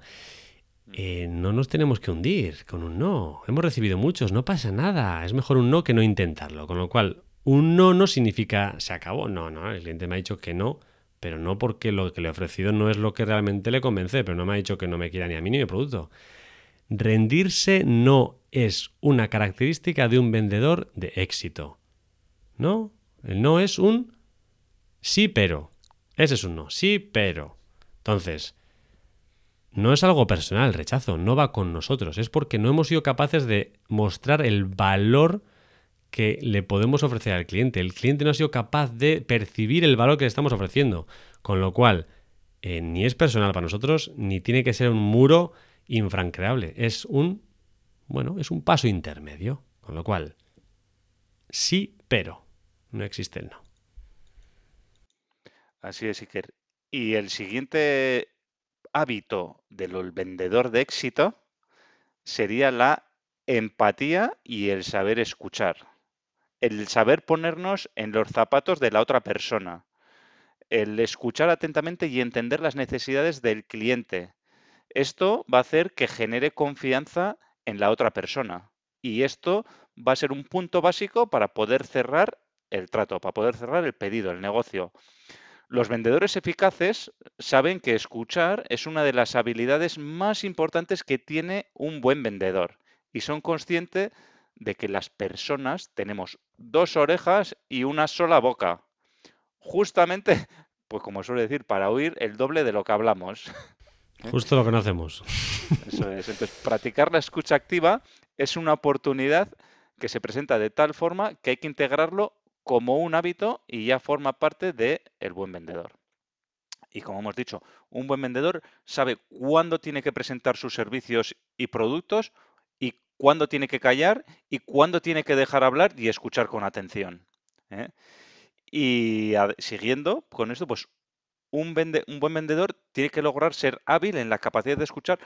Eh, 0.92 1.28
no 1.28 1.52
nos 1.52 1.68
tenemos 1.68 2.00
que 2.00 2.10
hundir 2.10 2.64
con 2.64 2.82
un 2.82 2.98
no. 2.98 3.42
Hemos 3.46 3.64
recibido 3.64 3.96
muchos, 3.96 4.32
no 4.32 4.44
pasa 4.44 4.72
nada. 4.72 5.24
Es 5.24 5.32
mejor 5.32 5.56
un 5.56 5.70
no 5.70 5.84
que 5.84 5.94
no 5.94 6.02
intentarlo. 6.02 6.66
Con 6.66 6.78
lo 6.78 6.88
cual, 6.88 7.22
un 7.44 7.76
no 7.76 7.94
no 7.94 8.06
significa 8.06 8.74
se 8.78 8.92
acabó. 8.92 9.28
No, 9.28 9.50
no, 9.50 9.70
el 9.70 9.82
cliente 9.82 10.06
me 10.06 10.16
ha 10.16 10.16
dicho 10.16 10.38
que 10.38 10.54
no, 10.54 10.80
pero 11.20 11.38
no 11.38 11.58
porque 11.58 11.92
lo 11.92 12.12
que 12.12 12.20
le 12.20 12.28
he 12.28 12.30
ofrecido 12.30 12.72
no 12.72 12.90
es 12.90 12.96
lo 12.96 13.14
que 13.14 13.24
realmente 13.24 13.70
le 13.70 13.80
convence, 13.80 14.24
pero 14.24 14.36
no 14.36 14.46
me 14.46 14.54
ha 14.54 14.56
dicho 14.56 14.78
que 14.78 14.88
no 14.88 14.98
me 14.98 15.10
quiera 15.10 15.28
ni 15.28 15.34
a 15.34 15.40
mí 15.40 15.50
ni 15.50 15.58
mi 15.58 15.66
producto. 15.66 16.10
Rendirse 16.88 17.84
no 17.84 18.40
es 18.50 18.90
una 19.00 19.28
característica 19.28 20.08
de 20.08 20.18
un 20.18 20.32
vendedor 20.32 20.90
de 20.94 21.12
éxito. 21.16 21.78
No, 22.56 22.92
el 23.22 23.40
no 23.42 23.60
es 23.60 23.78
un 23.78 24.16
sí, 25.00 25.28
pero. 25.28 25.70
Ese 26.16 26.34
es 26.34 26.44
un 26.44 26.56
no, 26.56 26.68
sí, 26.68 26.98
pero. 26.98 27.56
Entonces, 27.98 28.54
no 29.72 29.92
es 29.92 30.02
algo 30.02 30.26
personal, 30.26 30.68
el 30.68 30.74
rechazo, 30.74 31.16
no 31.16 31.36
va 31.36 31.52
con 31.52 31.72
nosotros, 31.72 32.18
es 32.18 32.28
porque 32.28 32.58
no 32.58 32.70
hemos 32.70 32.88
sido 32.88 33.02
capaces 33.02 33.46
de 33.46 33.72
mostrar 33.88 34.44
el 34.44 34.64
valor 34.64 35.42
que 36.10 36.38
le 36.42 36.62
podemos 36.62 37.02
ofrecer 37.02 37.34
al 37.34 37.46
cliente. 37.46 37.80
El 37.80 37.94
cliente 37.94 38.24
no 38.24 38.32
ha 38.32 38.34
sido 38.34 38.50
capaz 38.50 38.92
de 38.92 39.20
percibir 39.20 39.84
el 39.84 39.96
valor 39.96 40.18
que 40.18 40.24
le 40.24 40.28
estamos 40.28 40.52
ofreciendo, 40.52 41.06
con 41.42 41.60
lo 41.60 41.72
cual 41.72 42.08
eh, 42.62 42.80
ni 42.80 43.04
es 43.04 43.14
personal 43.14 43.52
para 43.52 43.64
nosotros, 43.64 44.12
ni 44.16 44.40
tiene 44.40 44.64
que 44.64 44.74
ser 44.74 44.90
un 44.90 44.98
muro 44.98 45.52
infranqueable, 45.86 46.74
es 46.76 47.04
un, 47.04 47.42
bueno, 48.06 48.36
es 48.38 48.50
un 48.50 48.62
paso 48.62 48.86
intermedio, 48.86 49.62
con 49.80 49.94
lo 49.94 50.04
cual, 50.04 50.36
sí, 51.48 51.96
pero, 52.08 52.44
no 52.90 53.04
existe 53.04 53.40
el 53.40 53.48
no. 53.48 53.62
Así 55.80 56.06
es, 56.06 56.20
Iker. 56.20 56.52
Y 56.90 57.14
el 57.14 57.30
siguiente 57.30 58.28
hábito 58.92 59.62
del 59.68 60.10
vendedor 60.12 60.70
de 60.70 60.80
éxito 60.80 61.34
sería 62.24 62.70
la 62.70 63.04
empatía 63.46 64.38
y 64.44 64.70
el 64.70 64.84
saber 64.84 65.18
escuchar. 65.18 65.88
El 66.60 66.86
saber 66.88 67.24
ponernos 67.24 67.90
en 67.96 68.12
los 68.12 68.28
zapatos 68.28 68.80
de 68.80 68.90
la 68.90 69.00
otra 69.00 69.20
persona. 69.22 69.86
El 70.68 71.00
escuchar 71.00 71.50
atentamente 71.50 72.06
y 72.06 72.20
entender 72.20 72.60
las 72.60 72.76
necesidades 72.76 73.42
del 73.42 73.64
cliente. 73.64 74.34
Esto 74.90 75.44
va 75.52 75.58
a 75.58 75.62
hacer 75.62 75.94
que 75.94 76.06
genere 76.06 76.52
confianza 76.52 77.38
en 77.64 77.80
la 77.80 77.90
otra 77.90 78.12
persona. 78.12 78.70
Y 79.02 79.22
esto 79.22 79.64
va 79.96 80.12
a 80.12 80.16
ser 80.16 80.32
un 80.32 80.44
punto 80.44 80.82
básico 80.82 81.30
para 81.30 81.48
poder 81.48 81.86
cerrar 81.86 82.38
el 82.70 82.90
trato, 82.90 83.20
para 83.20 83.32
poder 83.32 83.56
cerrar 83.56 83.84
el 83.84 83.94
pedido, 83.94 84.30
el 84.30 84.40
negocio. 84.40 84.92
Los 85.70 85.88
vendedores 85.88 86.36
eficaces 86.36 87.12
saben 87.38 87.78
que 87.78 87.94
escuchar 87.94 88.64
es 88.70 88.88
una 88.88 89.04
de 89.04 89.12
las 89.12 89.36
habilidades 89.36 89.98
más 89.98 90.42
importantes 90.42 91.04
que 91.04 91.16
tiene 91.16 91.70
un 91.74 92.00
buen 92.00 92.24
vendedor 92.24 92.76
y 93.12 93.20
son 93.20 93.40
conscientes 93.40 94.10
de 94.56 94.74
que 94.74 94.88
las 94.88 95.10
personas 95.10 95.90
tenemos 95.94 96.40
dos 96.56 96.96
orejas 96.96 97.56
y 97.68 97.84
una 97.84 98.08
sola 98.08 98.40
boca. 98.40 98.82
Justamente, 99.60 100.48
pues 100.88 101.04
como 101.04 101.22
suele 101.22 101.42
decir, 101.42 101.64
para 101.64 101.88
oír 101.88 102.16
el 102.18 102.36
doble 102.36 102.64
de 102.64 102.72
lo 102.72 102.82
que 102.82 102.90
hablamos. 102.90 103.44
Justo 104.28 104.56
lo 104.56 104.64
que 104.64 104.72
no 104.72 104.78
hacemos. 104.78 105.22
Eso 105.86 106.10
es. 106.10 106.28
Entonces, 106.28 106.50
practicar 106.64 107.12
la 107.12 107.20
escucha 107.20 107.54
activa 107.54 108.02
es 108.36 108.56
una 108.56 108.72
oportunidad 108.72 109.48
que 110.00 110.08
se 110.08 110.20
presenta 110.20 110.58
de 110.58 110.70
tal 110.70 110.94
forma 110.94 111.36
que 111.36 111.50
hay 111.50 111.56
que 111.58 111.68
integrarlo 111.68 112.39
como 112.70 112.98
un 112.98 113.16
hábito 113.16 113.64
y 113.66 113.86
ya 113.86 113.98
forma 113.98 114.32
parte 114.32 114.72
del 114.72 115.00
el 115.18 115.32
buen 115.32 115.50
vendedor. 115.50 115.90
Y 116.92 117.00
como 117.00 117.18
hemos 117.18 117.34
dicho, 117.34 117.64
un 117.88 118.06
buen 118.06 118.22
vendedor 118.22 118.62
sabe 118.84 119.16
cuándo 119.28 119.80
tiene 119.80 120.04
que 120.04 120.12
presentar 120.12 120.56
sus 120.56 120.72
servicios 120.72 121.34
y 121.56 121.66
productos 121.66 122.30
y 122.78 122.94
cuándo 123.16 123.48
tiene 123.48 123.66
que 123.66 123.80
callar 123.80 124.24
y 124.48 124.60
cuándo 124.60 125.02
tiene 125.02 125.24
que 125.24 125.34
dejar 125.34 125.64
hablar 125.64 125.98
y 125.98 126.06
escuchar 126.06 126.46
con 126.46 126.62
atención. 126.62 127.26
¿eh? 127.70 127.88
Y 128.70 129.32
siguiendo 129.58 130.24
con 130.28 130.52
esto, 130.52 130.68
pues 130.68 130.86
un, 131.50 131.74
un 132.06 132.20
buen 132.20 132.34
vendedor 132.34 132.76
tiene 132.92 133.10
que 133.10 133.20
lograr 133.20 133.52
ser 133.52 133.82
hábil 133.84 134.16
en 134.16 134.30
la 134.30 134.38
capacidad 134.38 134.78
de 134.78 134.84
escuchar 134.84 135.18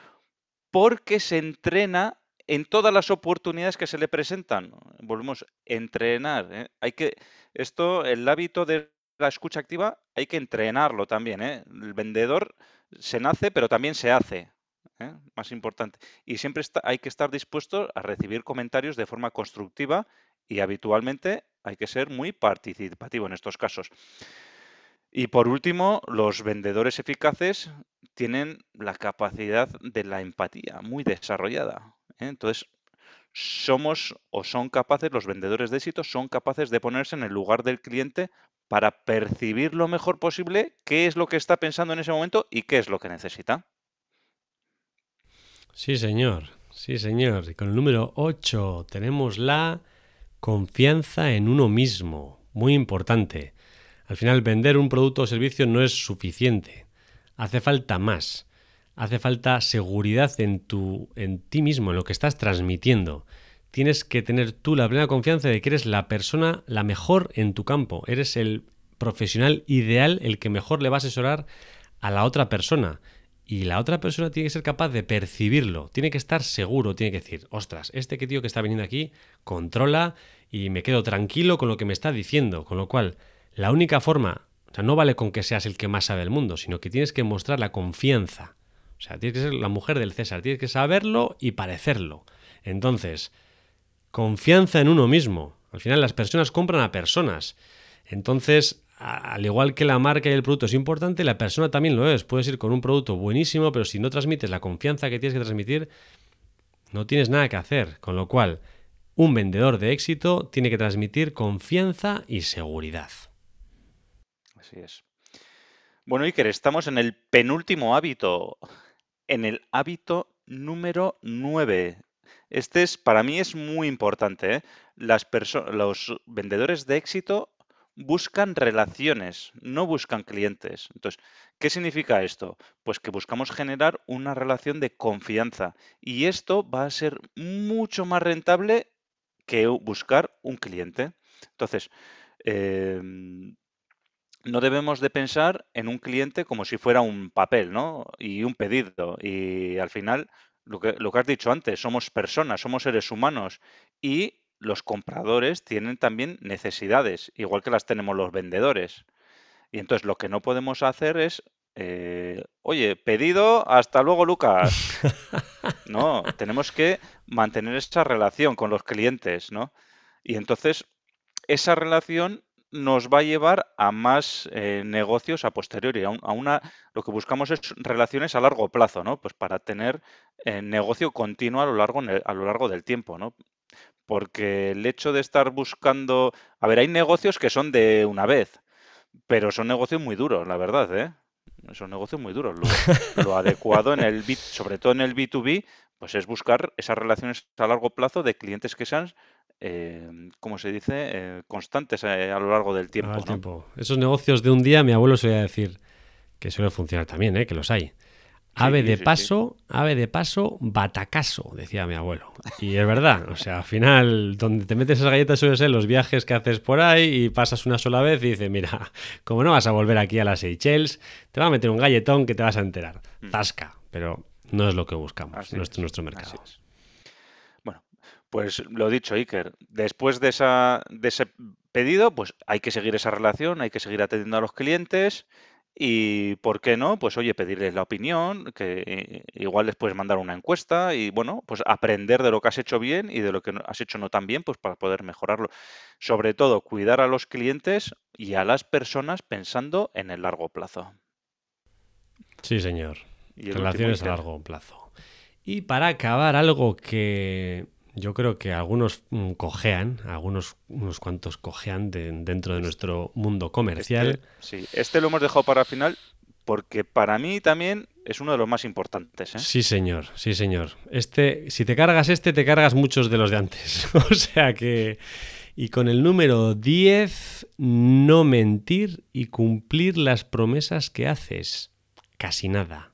porque 0.70 1.20
se 1.20 1.37
entrena 1.37 2.16
en 2.46 2.64
todas 2.64 2.92
las 2.92 3.11
oportunidades 3.11 3.76
que 3.76 3.87
se 3.87 3.98
le 3.98 4.09
presentan. 4.09 4.72
Volvemos 5.00 5.42
a 5.42 5.46
entrenar. 5.64 6.48
¿eh? 6.50 6.68
Hay 6.80 6.92
que, 6.92 7.16
esto, 7.54 8.04
el 8.04 8.28
hábito 8.28 8.64
de 8.64 8.90
la 9.18 9.28
escucha 9.28 9.61
activa, 9.61 9.98
hay 10.14 10.26
que 10.26 10.37
entrenarlo 10.37 11.07
también. 11.07 11.42
¿eh? 11.42 11.64
El 11.66 11.94
vendedor 11.94 12.54
se 12.98 13.20
nace, 13.20 13.50
pero 13.50 13.68
también 13.68 13.94
se 13.94 14.11
hace. 14.11 14.52
¿eh? 14.98 15.12
Más 15.37 15.52
importante. 15.52 15.98
Y 16.24 16.38
siempre 16.38 16.62
hay 16.83 16.98
que 16.98 17.09
estar 17.09 17.30
dispuesto 17.30 17.88
a 17.94 18.02
recibir 18.02 18.44
comentarios 18.44 18.96
de 18.96 19.07
forma 19.07 19.30
constructiva 19.30 20.07
y 20.48 20.61
habitualmente 20.61 21.44
hay 21.62 21.76
que 21.76 21.87
ser 21.87 22.11
muy 22.11 22.33
participativo 22.33 23.26
en 23.26 23.33
estos 23.33 23.57
casos. 23.57 23.90
Y 25.11 25.28
por 25.28 25.48
último, 25.48 26.02
los 26.09 26.42
vendedores 26.42 26.98
eficaces 26.98 27.70
tienen 28.14 28.59
la 28.72 28.94
capacidad 28.94 29.68
de 29.80 30.04
la 30.04 30.20
empatía 30.20 30.80
muy 30.83 31.04
desarrollada. 31.04 31.94
Entonces, 32.18 32.66
somos 33.33 34.14
o 34.31 34.44
son 34.44 34.68
capaces, 34.68 35.12
los 35.12 35.27
vendedores 35.27 35.70
de 35.70 35.79
éxito 35.79 36.05
son 36.05 36.29
capaces 36.29 36.70
de 36.70 36.81
ponerse 36.81 37.16
en 37.16 37.24
el 37.24 37.33
lugar 37.33 37.64
del 37.64 37.81
cliente 37.81 38.31
para 38.68 39.05
percibir 39.05 39.74
lo 39.74 39.88
mejor 39.88 40.18
posible 40.18 40.77
qué 40.85 41.07
es 41.07 41.16
lo 41.16 41.27
que 41.27 41.37
está 41.37 41.57
pensando 41.59 41.92
en 41.92 41.98
ese 41.98 42.12
momento 42.12 42.46
y 42.50 42.62
qué 42.62 42.79
es 42.79 42.88
lo 42.88 42.98
que 42.98 43.09
necesita. 43.09 43.66
Sí, 45.74 45.96
señor. 45.96 46.44
Sí, 46.70 46.98
señor. 46.98 47.48
Y 47.50 47.55
con 47.55 47.68
el 47.68 47.74
número 47.74 48.12
8 48.16 48.87
tenemos 48.88 49.38
la 49.38 49.81
confianza 50.40 51.33
en 51.33 51.48
uno 51.48 51.68
mismo. 51.68 52.40
Muy 52.53 52.74
importante. 52.74 53.55
Al 54.07 54.16
final, 54.16 54.42
vender 54.42 54.77
un 54.77 54.88
producto 54.88 55.22
o 55.22 55.27
servicio 55.27 55.66
no 55.66 55.83
es 55.83 56.05
suficiente. 56.05 56.87
Hace 57.37 57.61
falta 57.61 57.98
más 57.98 58.46
hace 58.96 59.18
falta 59.18 59.61
seguridad 59.61 60.33
en, 60.40 60.61
tu, 60.61 61.09
en 61.16 61.38
ti 61.38 61.62
mismo, 61.62 61.90
en 61.90 61.96
lo 61.96 62.04
que 62.04 62.12
estás 62.12 62.37
transmitiendo. 62.37 63.26
Tienes 63.70 64.04
que 64.04 64.22
tener 64.22 64.52
tú 64.52 64.76
la 64.76 64.88
plena 64.88 65.07
confianza 65.07 65.48
de 65.48 65.61
que 65.61 65.70
eres 65.70 65.85
la 65.85 66.07
persona 66.07 66.62
la 66.66 66.85
mejor 66.85 67.30
en 67.35 67.54
tu 67.54 67.64
campo. 67.64 68.04
Eres 68.07 68.37
el 68.37 68.64
profesional 68.98 69.64
ideal, 69.66 70.20
el 70.22 70.38
que 70.38 70.48
mejor 70.48 70.83
le 70.83 70.90
va 70.90 70.96
a 70.96 70.98
asesorar 70.98 71.46
a 72.00 72.11
la 72.11 72.24
otra 72.24 72.48
persona. 72.48 73.00
Y 73.46 73.64
la 73.64 73.78
otra 73.78 74.00
persona 74.00 74.30
tiene 74.30 74.46
que 74.46 74.50
ser 74.50 74.62
capaz 74.62 74.88
de 74.88 75.02
percibirlo, 75.02 75.90
tiene 75.92 76.11
que 76.11 76.16
estar 76.16 76.42
seguro, 76.42 76.94
tiene 76.94 77.11
que 77.11 77.20
decir, 77.20 77.46
ostras, 77.50 77.90
este 77.92 78.16
tío 78.16 78.40
que 78.40 78.46
está 78.46 78.62
viniendo 78.62 78.85
aquí 78.85 79.12
controla 79.42 80.14
y 80.50 80.70
me 80.70 80.83
quedo 80.83 81.02
tranquilo 81.02 81.59
con 81.59 81.68
lo 81.68 81.76
que 81.76 81.85
me 81.85 81.92
está 81.92 82.12
diciendo. 82.12 82.64
Con 82.64 82.78
lo 82.78 82.88
cual, 82.88 83.18
la 83.54 83.70
única 83.72 84.00
forma, 84.00 84.46
o 84.70 84.74
sea, 84.74 84.85
no 84.85 84.96
vale 84.96 85.14
con 85.16 85.33
que 85.33 85.42
seas 85.42 85.66
el 85.66 85.76
que 85.76 85.88
más 85.88 86.07
sabe 86.07 86.20
del 86.20 86.30
mundo, 86.30 86.57
sino 86.57 86.80
que 86.80 86.90
tienes 86.90 87.12
que 87.12 87.24
mostrar 87.24 87.61
la 87.61 87.72
confianza 87.72 88.57
o 88.98 89.00
sea, 89.00 89.18
tienes 89.18 89.35
que 89.35 89.44
ser 89.44 89.54
la 89.54 89.68
mujer 89.68 89.98
del 89.98 90.12
César, 90.12 90.42
tienes 90.42 90.61
que 90.61 90.68
saberlo 90.68 91.37
y 91.40 91.52
parecerlo. 91.52 92.24
Entonces, 92.62 93.33
confianza 94.11 94.80
en 94.80 94.88
uno 94.88 95.09
mismo. 95.09 95.57
Al 95.72 95.80
final 95.80 96.00
las 96.00 96.12
personas 96.12 96.50
compran 96.50 96.80
a 96.83 96.92
personas. 96.92 97.57
Entonces, 98.07 98.85
al 98.96 99.44
igual 99.44 99.74
que 99.74 99.85
la 99.85 99.98
marca 99.98 100.30
y 100.30 100.33
el 100.33 100.42
producto 100.42 100.66
es 100.66 100.74
importante, 100.74 101.24
la 101.24 101.37
persona 101.37 101.70
también 101.70 101.96
lo 101.96 102.09
es. 102.09 102.24
Puedes 102.24 102.46
ir 102.48 102.59
con 102.59 102.72
un 102.72 102.80
producto 102.80 103.16
buenísimo, 103.16 103.72
pero 103.72 103.85
si 103.85 103.98
no 103.98 104.11
transmites 104.11 104.50
la 104.50 104.61
confianza 104.61 105.11
que 105.11 105.18
tienes 105.18 105.35
que 105.35 105.44
transmitir, 105.44 105.88
no 106.92 107.07
tienes 107.07 107.28
nada 107.28 107.48
que 107.48 107.57
hacer. 107.57 107.98
Con 108.00 108.14
lo 108.16 108.28
cual, 108.28 108.61
un 109.16 109.35
vendedor 109.35 109.78
de 109.78 109.92
éxito 109.92 110.48
tiene 110.50 110.70
que 110.70 110.78
transmitir 110.78 111.33
confianza 111.33 112.24
y 112.28 112.42
seguridad. 112.42 113.11
Así 114.57 114.78
es. 114.78 115.04
Bueno, 116.07 116.24
Iker, 116.24 116.46
estamos 116.46 116.87
en 116.87 116.98
el 116.98 117.14
penúltimo 117.14 117.96
hábito 117.96 118.59
en 119.28 119.44
el 119.44 119.66
hábito 119.70 120.28
número 120.46 121.18
9. 121.22 121.98
Este 122.50 122.82
es, 122.82 122.96
para 122.96 123.22
mí 123.22 123.40
es 123.40 123.54
muy 123.54 123.88
importante. 123.88 124.56
¿eh? 124.56 124.62
Las 124.96 125.26
los 125.72 126.16
vendedores 126.26 126.87
de 126.87 126.96
éxito 126.96 127.50
buscan 127.96 128.54
relaciones, 128.54 129.52
no 129.60 129.87
buscan 129.87 130.22
clientes. 130.22 130.88
Entonces, 130.94 131.22
¿qué 131.58 131.70
significa 131.70 132.22
esto? 132.22 132.56
Pues 132.82 133.00
que 133.00 133.10
buscamos 133.10 133.50
generar 133.50 134.00
una 134.06 134.34
relación 134.34 134.80
de 134.80 134.94
confianza 134.96 135.74
y 136.00 136.26
esto 136.26 136.68
va 136.68 136.84
a 136.84 136.90
ser 136.90 137.20
mucho 137.37 138.04
más 138.04 138.22
rentable 138.22 138.88
que 139.46 139.66
buscar 139.66 140.37
un 140.42 140.56
cliente. 140.56 141.12
Entonces, 141.52 141.90
em, 142.44 143.56
no 144.44 144.61
debemos 144.61 145.00
de 145.00 145.11
pensar 145.11 145.66
en 145.74 145.88
un 145.88 145.98
cliente 145.98 146.44
como 146.44 146.64
si 146.64 146.76
fuera 146.78 147.00
un 147.00 147.30
papel, 147.30 147.72
¿no? 147.72 148.07
Y 148.18 148.44
un 148.44 148.54
pedido. 148.54 149.16
Y 149.20 149.78
al 149.78 149.90
final, 149.90 150.30
lo 150.64 150.80
que, 150.80 150.94
lo 150.98 151.11
que 151.11 151.18
has 151.18 151.26
dicho 151.26 151.50
antes, 151.50 151.80
somos 151.80 152.11
personas, 152.11 152.61
somos 152.61 152.83
seres 152.83 153.11
humanos 153.11 153.61
y 154.00 154.40
los 154.59 154.83
compradores 154.83 155.64
tienen 155.64 155.96
también 155.96 156.38
necesidades, 156.40 157.33
igual 157.37 157.62
que 157.62 157.70
las 157.70 157.87
tenemos 157.87 158.16
los 158.16 158.33
vendedores. 158.33 159.04
Y 159.72 159.78
entonces 159.78 160.04
lo 160.04 160.16
que 160.16 160.28
no 160.28 160.40
podemos 160.40 160.83
hacer 160.83 161.16
es, 161.16 161.42
eh, 161.74 162.44
oye, 162.62 162.96
pedido, 162.96 163.68
hasta 163.68 164.02
luego 164.02 164.24
Lucas. 164.24 165.00
No, 165.87 166.22
tenemos 166.37 166.72
que 166.72 166.98
mantener 167.26 167.76
esa 167.76 168.04
relación 168.04 168.57
con 168.57 168.68
los 168.68 168.83
clientes, 168.83 169.52
¿no? 169.52 169.72
Y 170.22 170.37
entonces 170.37 170.85
esa 171.46 171.74
relación 171.74 172.42
nos 172.74 173.08
va 173.08 173.20
a 173.20 173.22
llevar 173.22 173.72
a 173.76 173.92
más 173.92 174.48
eh, 174.52 174.82
negocios 174.84 175.44
a 175.44 175.52
posteriori. 175.52 176.02
A, 176.04 176.10
una, 176.10 176.60
lo 176.92 177.02
que 177.02 177.12
buscamos 177.12 177.50
es 177.52 177.60
relaciones 177.76 178.34
a 178.34 178.40
largo 178.40 178.68
plazo, 178.68 179.04
¿no? 179.04 179.20
Pues 179.20 179.32
para 179.32 179.60
tener 179.60 180.02
eh, 180.44 180.60
negocio 180.60 181.12
continuo 181.12 181.62
a 181.62 181.66
lo 181.66 181.76
largo 181.76 182.00
a 182.00 182.34
lo 182.34 182.44
largo 182.44 182.68
del 182.68 182.82
tiempo, 182.82 183.16
¿no? 183.16 183.34
Porque 184.06 184.72
el 184.72 184.84
hecho 184.87 185.12
de 185.12 185.20
estar 185.20 185.50
buscando, 185.50 186.32
a 186.60 186.66
ver, 186.66 186.80
hay 186.80 186.88
negocios 186.88 187.38
que 187.38 187.48
son 187.48 187.70
de 187.70 188.04
una 188.06 188.26
vez, 188.26 188.60
pero 189.28 189.52
son 189.52 189.68
negocios 189.68 190.00
muy 190.00 190.16
duros, 190.16 190.46
la 190.46 190.56
verdad, 190.56 190.98
¿eh? 190.98 191.12
Son 191.72 191.90
negocios 191.90 192.20
muy 192.20 192.32
duros. 192.32 192.58
Lo, 192.58 193.22
lo 193.22 193.37
adecuado 193.37 193.94
en 193.94 194.00
el 194.00 194.24
sobre 194.37 194.78
todo 194.78 194.92
en 194.92 195.00
el 195.00 195.14
B2B, 195.14 195.64
pues 195.98 196.16
es 196.16 196.26
buscar 196.26 196.74
esas 196.76 196.98
relaciones 196.98 197.48
a 197.56 197.66
largo 197.68 197.90
plazo 197.90 198.22
de 198.22 198.37
clientes 198.37 198.74
que 198.74 198.84
sean 198.84 199.14
eh, 199.61 200.31
como 200.40 200.59
se 200.59 200.73
dice, 200.73 200.93
eh, 200.95 201.43
constantes 201.47 202.05
eh, 202.05 202.31
a 202.31 202.38
lo 202.38 202.51
largo 202.51 202.75
del 202.75 202.90
tiempo, 202.90 203.67
Esos 203.77 203.99
negocios 203.99 204.43
de 204.43 204.51
un 204.51 204.62
día, 204.62 204.83
mi 204.83 204.93
abuelo 204.93 205.17
solía 205.17 205.43
decir 205.43 205.81
que 206.38 206.51
suele 206.51 206.71
funcionar 206.71 207.07
también, 207.07 207.37
¿eh? 207.37 207.47
que 207.47 207.55
los 207.55 207.71
hay. 207.71 207.93
Ave 208.57 208.85
de 208.85 208.99
paso, 208.99 209.57
ave 209.69 209.97
de 209.97 210.07
paso, 210.07 210.59
batacaso, 210.61 211.51
decía 211.57 211.87
mi 211.87 211.95
abuelo. 211.95 212.33
Y 212.61 212.77
es 212.77 212.87
verdad, 212.87 213.29
o 213.29 213.35
sea, 213.35 213.59
al 213.59 213.64
final, 213.64 214.37
donde 214.37 214.64
te 214.64 214.77
metes 214.77 214.99
esas 215.01 215.11
galletas 215.11 215.40
suele 215.40 215.57
ser 215.57 215.71
los 215.71 215.87
viajes 215.87 216.25
que 216.25 216.35
haces 216.35 216.61
por 216.61 216.81
ahí 216.81 217.25
y 217.25 217.31
pasas 217.31 217.67
una 217.67 217.79
sola 217.79 218.01
vez 218.01 218.23
y 218.23 218.31
dices, 218.31 218.51
mira, 218.51 218.93
como 219.25 219.43
no 219.43 219.51
vas 219.51 219.67
a 219.67 219.73
volver 219.73 219.99
aquí 219.99 220.21
a 220.21 220.25
las 220.25 220.40
Seychelles, 220.40 221.01
te 221.33 221.40
va 221.40 221.47
a 221.47 221.51
meter 221.51 221.71
un 221.71 221.79
galletón 221.79 222.27
que 222.27 222.37
te 222.37 222.45
vas 222.45 222.57
a 222.57 222.61
enterar. 222.61 223.03
Mm. 223.23 223.31
Tasca, 223.31 223.77
pero 223.90 224.25
no 224.53 224.69
es 224.69 224.77
lo 224.77 224.87
que 224.87 224.95
buscamos, 224.95 225.53
no 225.53 225.62
es 225.62 225.79
nuestro 225.79 226.05
mercado. 226.05 226.40
Pues 228.35 228.64
lo 228.68 228.90
dicho, 228.90 229.14
Iker, 229.14 229.53
después 229.68 230.18
de, 230.18 230.31
esa, 230.31 230.83
de 230.90 231.07
ese 231.07 231.29
pedido, 231.70 232.12
pues 232.12 232.35
hay 232.49 232.59
que 232.59 232.73
seguir 232.73 232.97
esa 232.97 233.12
relación, 233.12 233.61
hay 233.61 233.70
que 233.70 233.79
seguir 233.79 234.03
atendiendo 234.03 234.38
a 234.38 234.40
los 234.40 234.53
clientes 234.53 235.25
y, 235.73 236.35
¿por 236.40 236.61
qué 236.61 236.77
no? 236.77 236.99
Pues 236.99 237.16
oye, 237.16 237.33
pedirles 237.35 237.75
la 237.75 237.83
opinión, 237.83 238.51
que 238.53 239.23
igual 239.35 239.66
les 239.66 239.77
puedes 239.77 239.97
mandar 239.97 240.18
una 240.18 240.35
encuesta 240.35 240.97
y, 240.97 241.11
bueno, 241.11 241.44
pues 241.47 241.62
aprender 241.64 242.25
de 242.25 242.33
lo 242.33 242.40
que 242.40 242.49
has 242.49 242.59
hecho 242.59 242.81
bien 242.81 243.09
y 243.09 243.20
de 243.20 243.31
lo 243.31 243.40
que 243.40 243.53
has 243.66 243.81
hecho 243.81 243.99
no 243.99 244.11
tan 244.11 244.27
bien, 244.27 244.42
pues 244.42 244.59
para 244.59 244.75
poder 244.75 245.05
mejorarlo. 245.05 245.49
Sobre 246.01 246.35
todo, 246.35 246.61
cuidar 246.61 247.01
a 247.01 247.07
los 247.07 247.27
clientes 247.29 247.94
y 248.16 248.35
a 248.35 248.44
las 248.44 248.64
personas 248.64 249.23
pensando 249.23 249.92
en 249.94 250.11
el 250.11 250.23
largo 250.23 250.49
plazo. 250.49 250.92
Sí, 252.42 252.59
señor. 252.59 252.99
Relaciones 253.37 254.03
a 254.03 254.07
largo 254.07 254.42
plazo. 254.42 254.90
Y 255.44 255.61
para 255.61 255.88
acabar, 255.88 256.37
algo 256.37 256.75
que 256.75 257.66
yo 257.94 258.14
creo 258.14 258.38
que 258.38 258.52
algunos 258.52 259.02
mm, 259.11 259.33
cojean, 259.33 260.00
algunos 260.07 260.57
unos 260.68 261.00
cuantos 261.00 261.37
cojean 261.37 261.90
dentro 261.90 262.54
de 262.54 262.61
nuestro 262.61 263.12
mundo 263.14 263.52
comercial. 263.52 264.11
Este, 264.11 264.26
sí, 264.40 264.68
este 264.72 265.00
lo 265.00 265.09
hemos 265.09 265.20
dejado 265.20 265.44
para 265.44 265.64
final 265.64 265.96
porque 266.44 266.85
para 266.85 267.18
mí 267.18 267.40
también 267.40 267.88
es 268.04 268.20
uno 268.20 268.33
de 268.33 268.38
los 268.38 268.48
más 268.48 268.64
importantes. 268.64 269.35
¿eh? 269.35 269.38
Sí, 269.38 269.62
señor, 269.62 270.07
sí, 270.14 270.35
señor. 270.35 270.72
Este, 270.90 271.50
si 271.50 271.64
te 271.64 271.76
cargas 271.76 272.09
este, 272.09 272.33
te 272.33 272.44
cargas 272.44 272.74
muchos 272.74 273.11
de 273.11 273.18
los 273.18 273.30
de 273.30 273.37
antes. 273.37 273.88
o 274.11 274.14
sea 274.14 274.54
que. 274.54 274.98
Y 275.57 275.68
con 275.68 275.88
el 275.88 276.02
número 276.02 276.57
10, 276.57 277.46
no 277.59 278.24
mentir 278.24 279.04
y 279.12 279.26
cumplir 279.26 279.96
las 279.96 280.24
promesas 280.24 280.90
que 280.90 281.07
haces. 281.07 281.70
Casi 282.18 282.48
nada. 282.48 282.92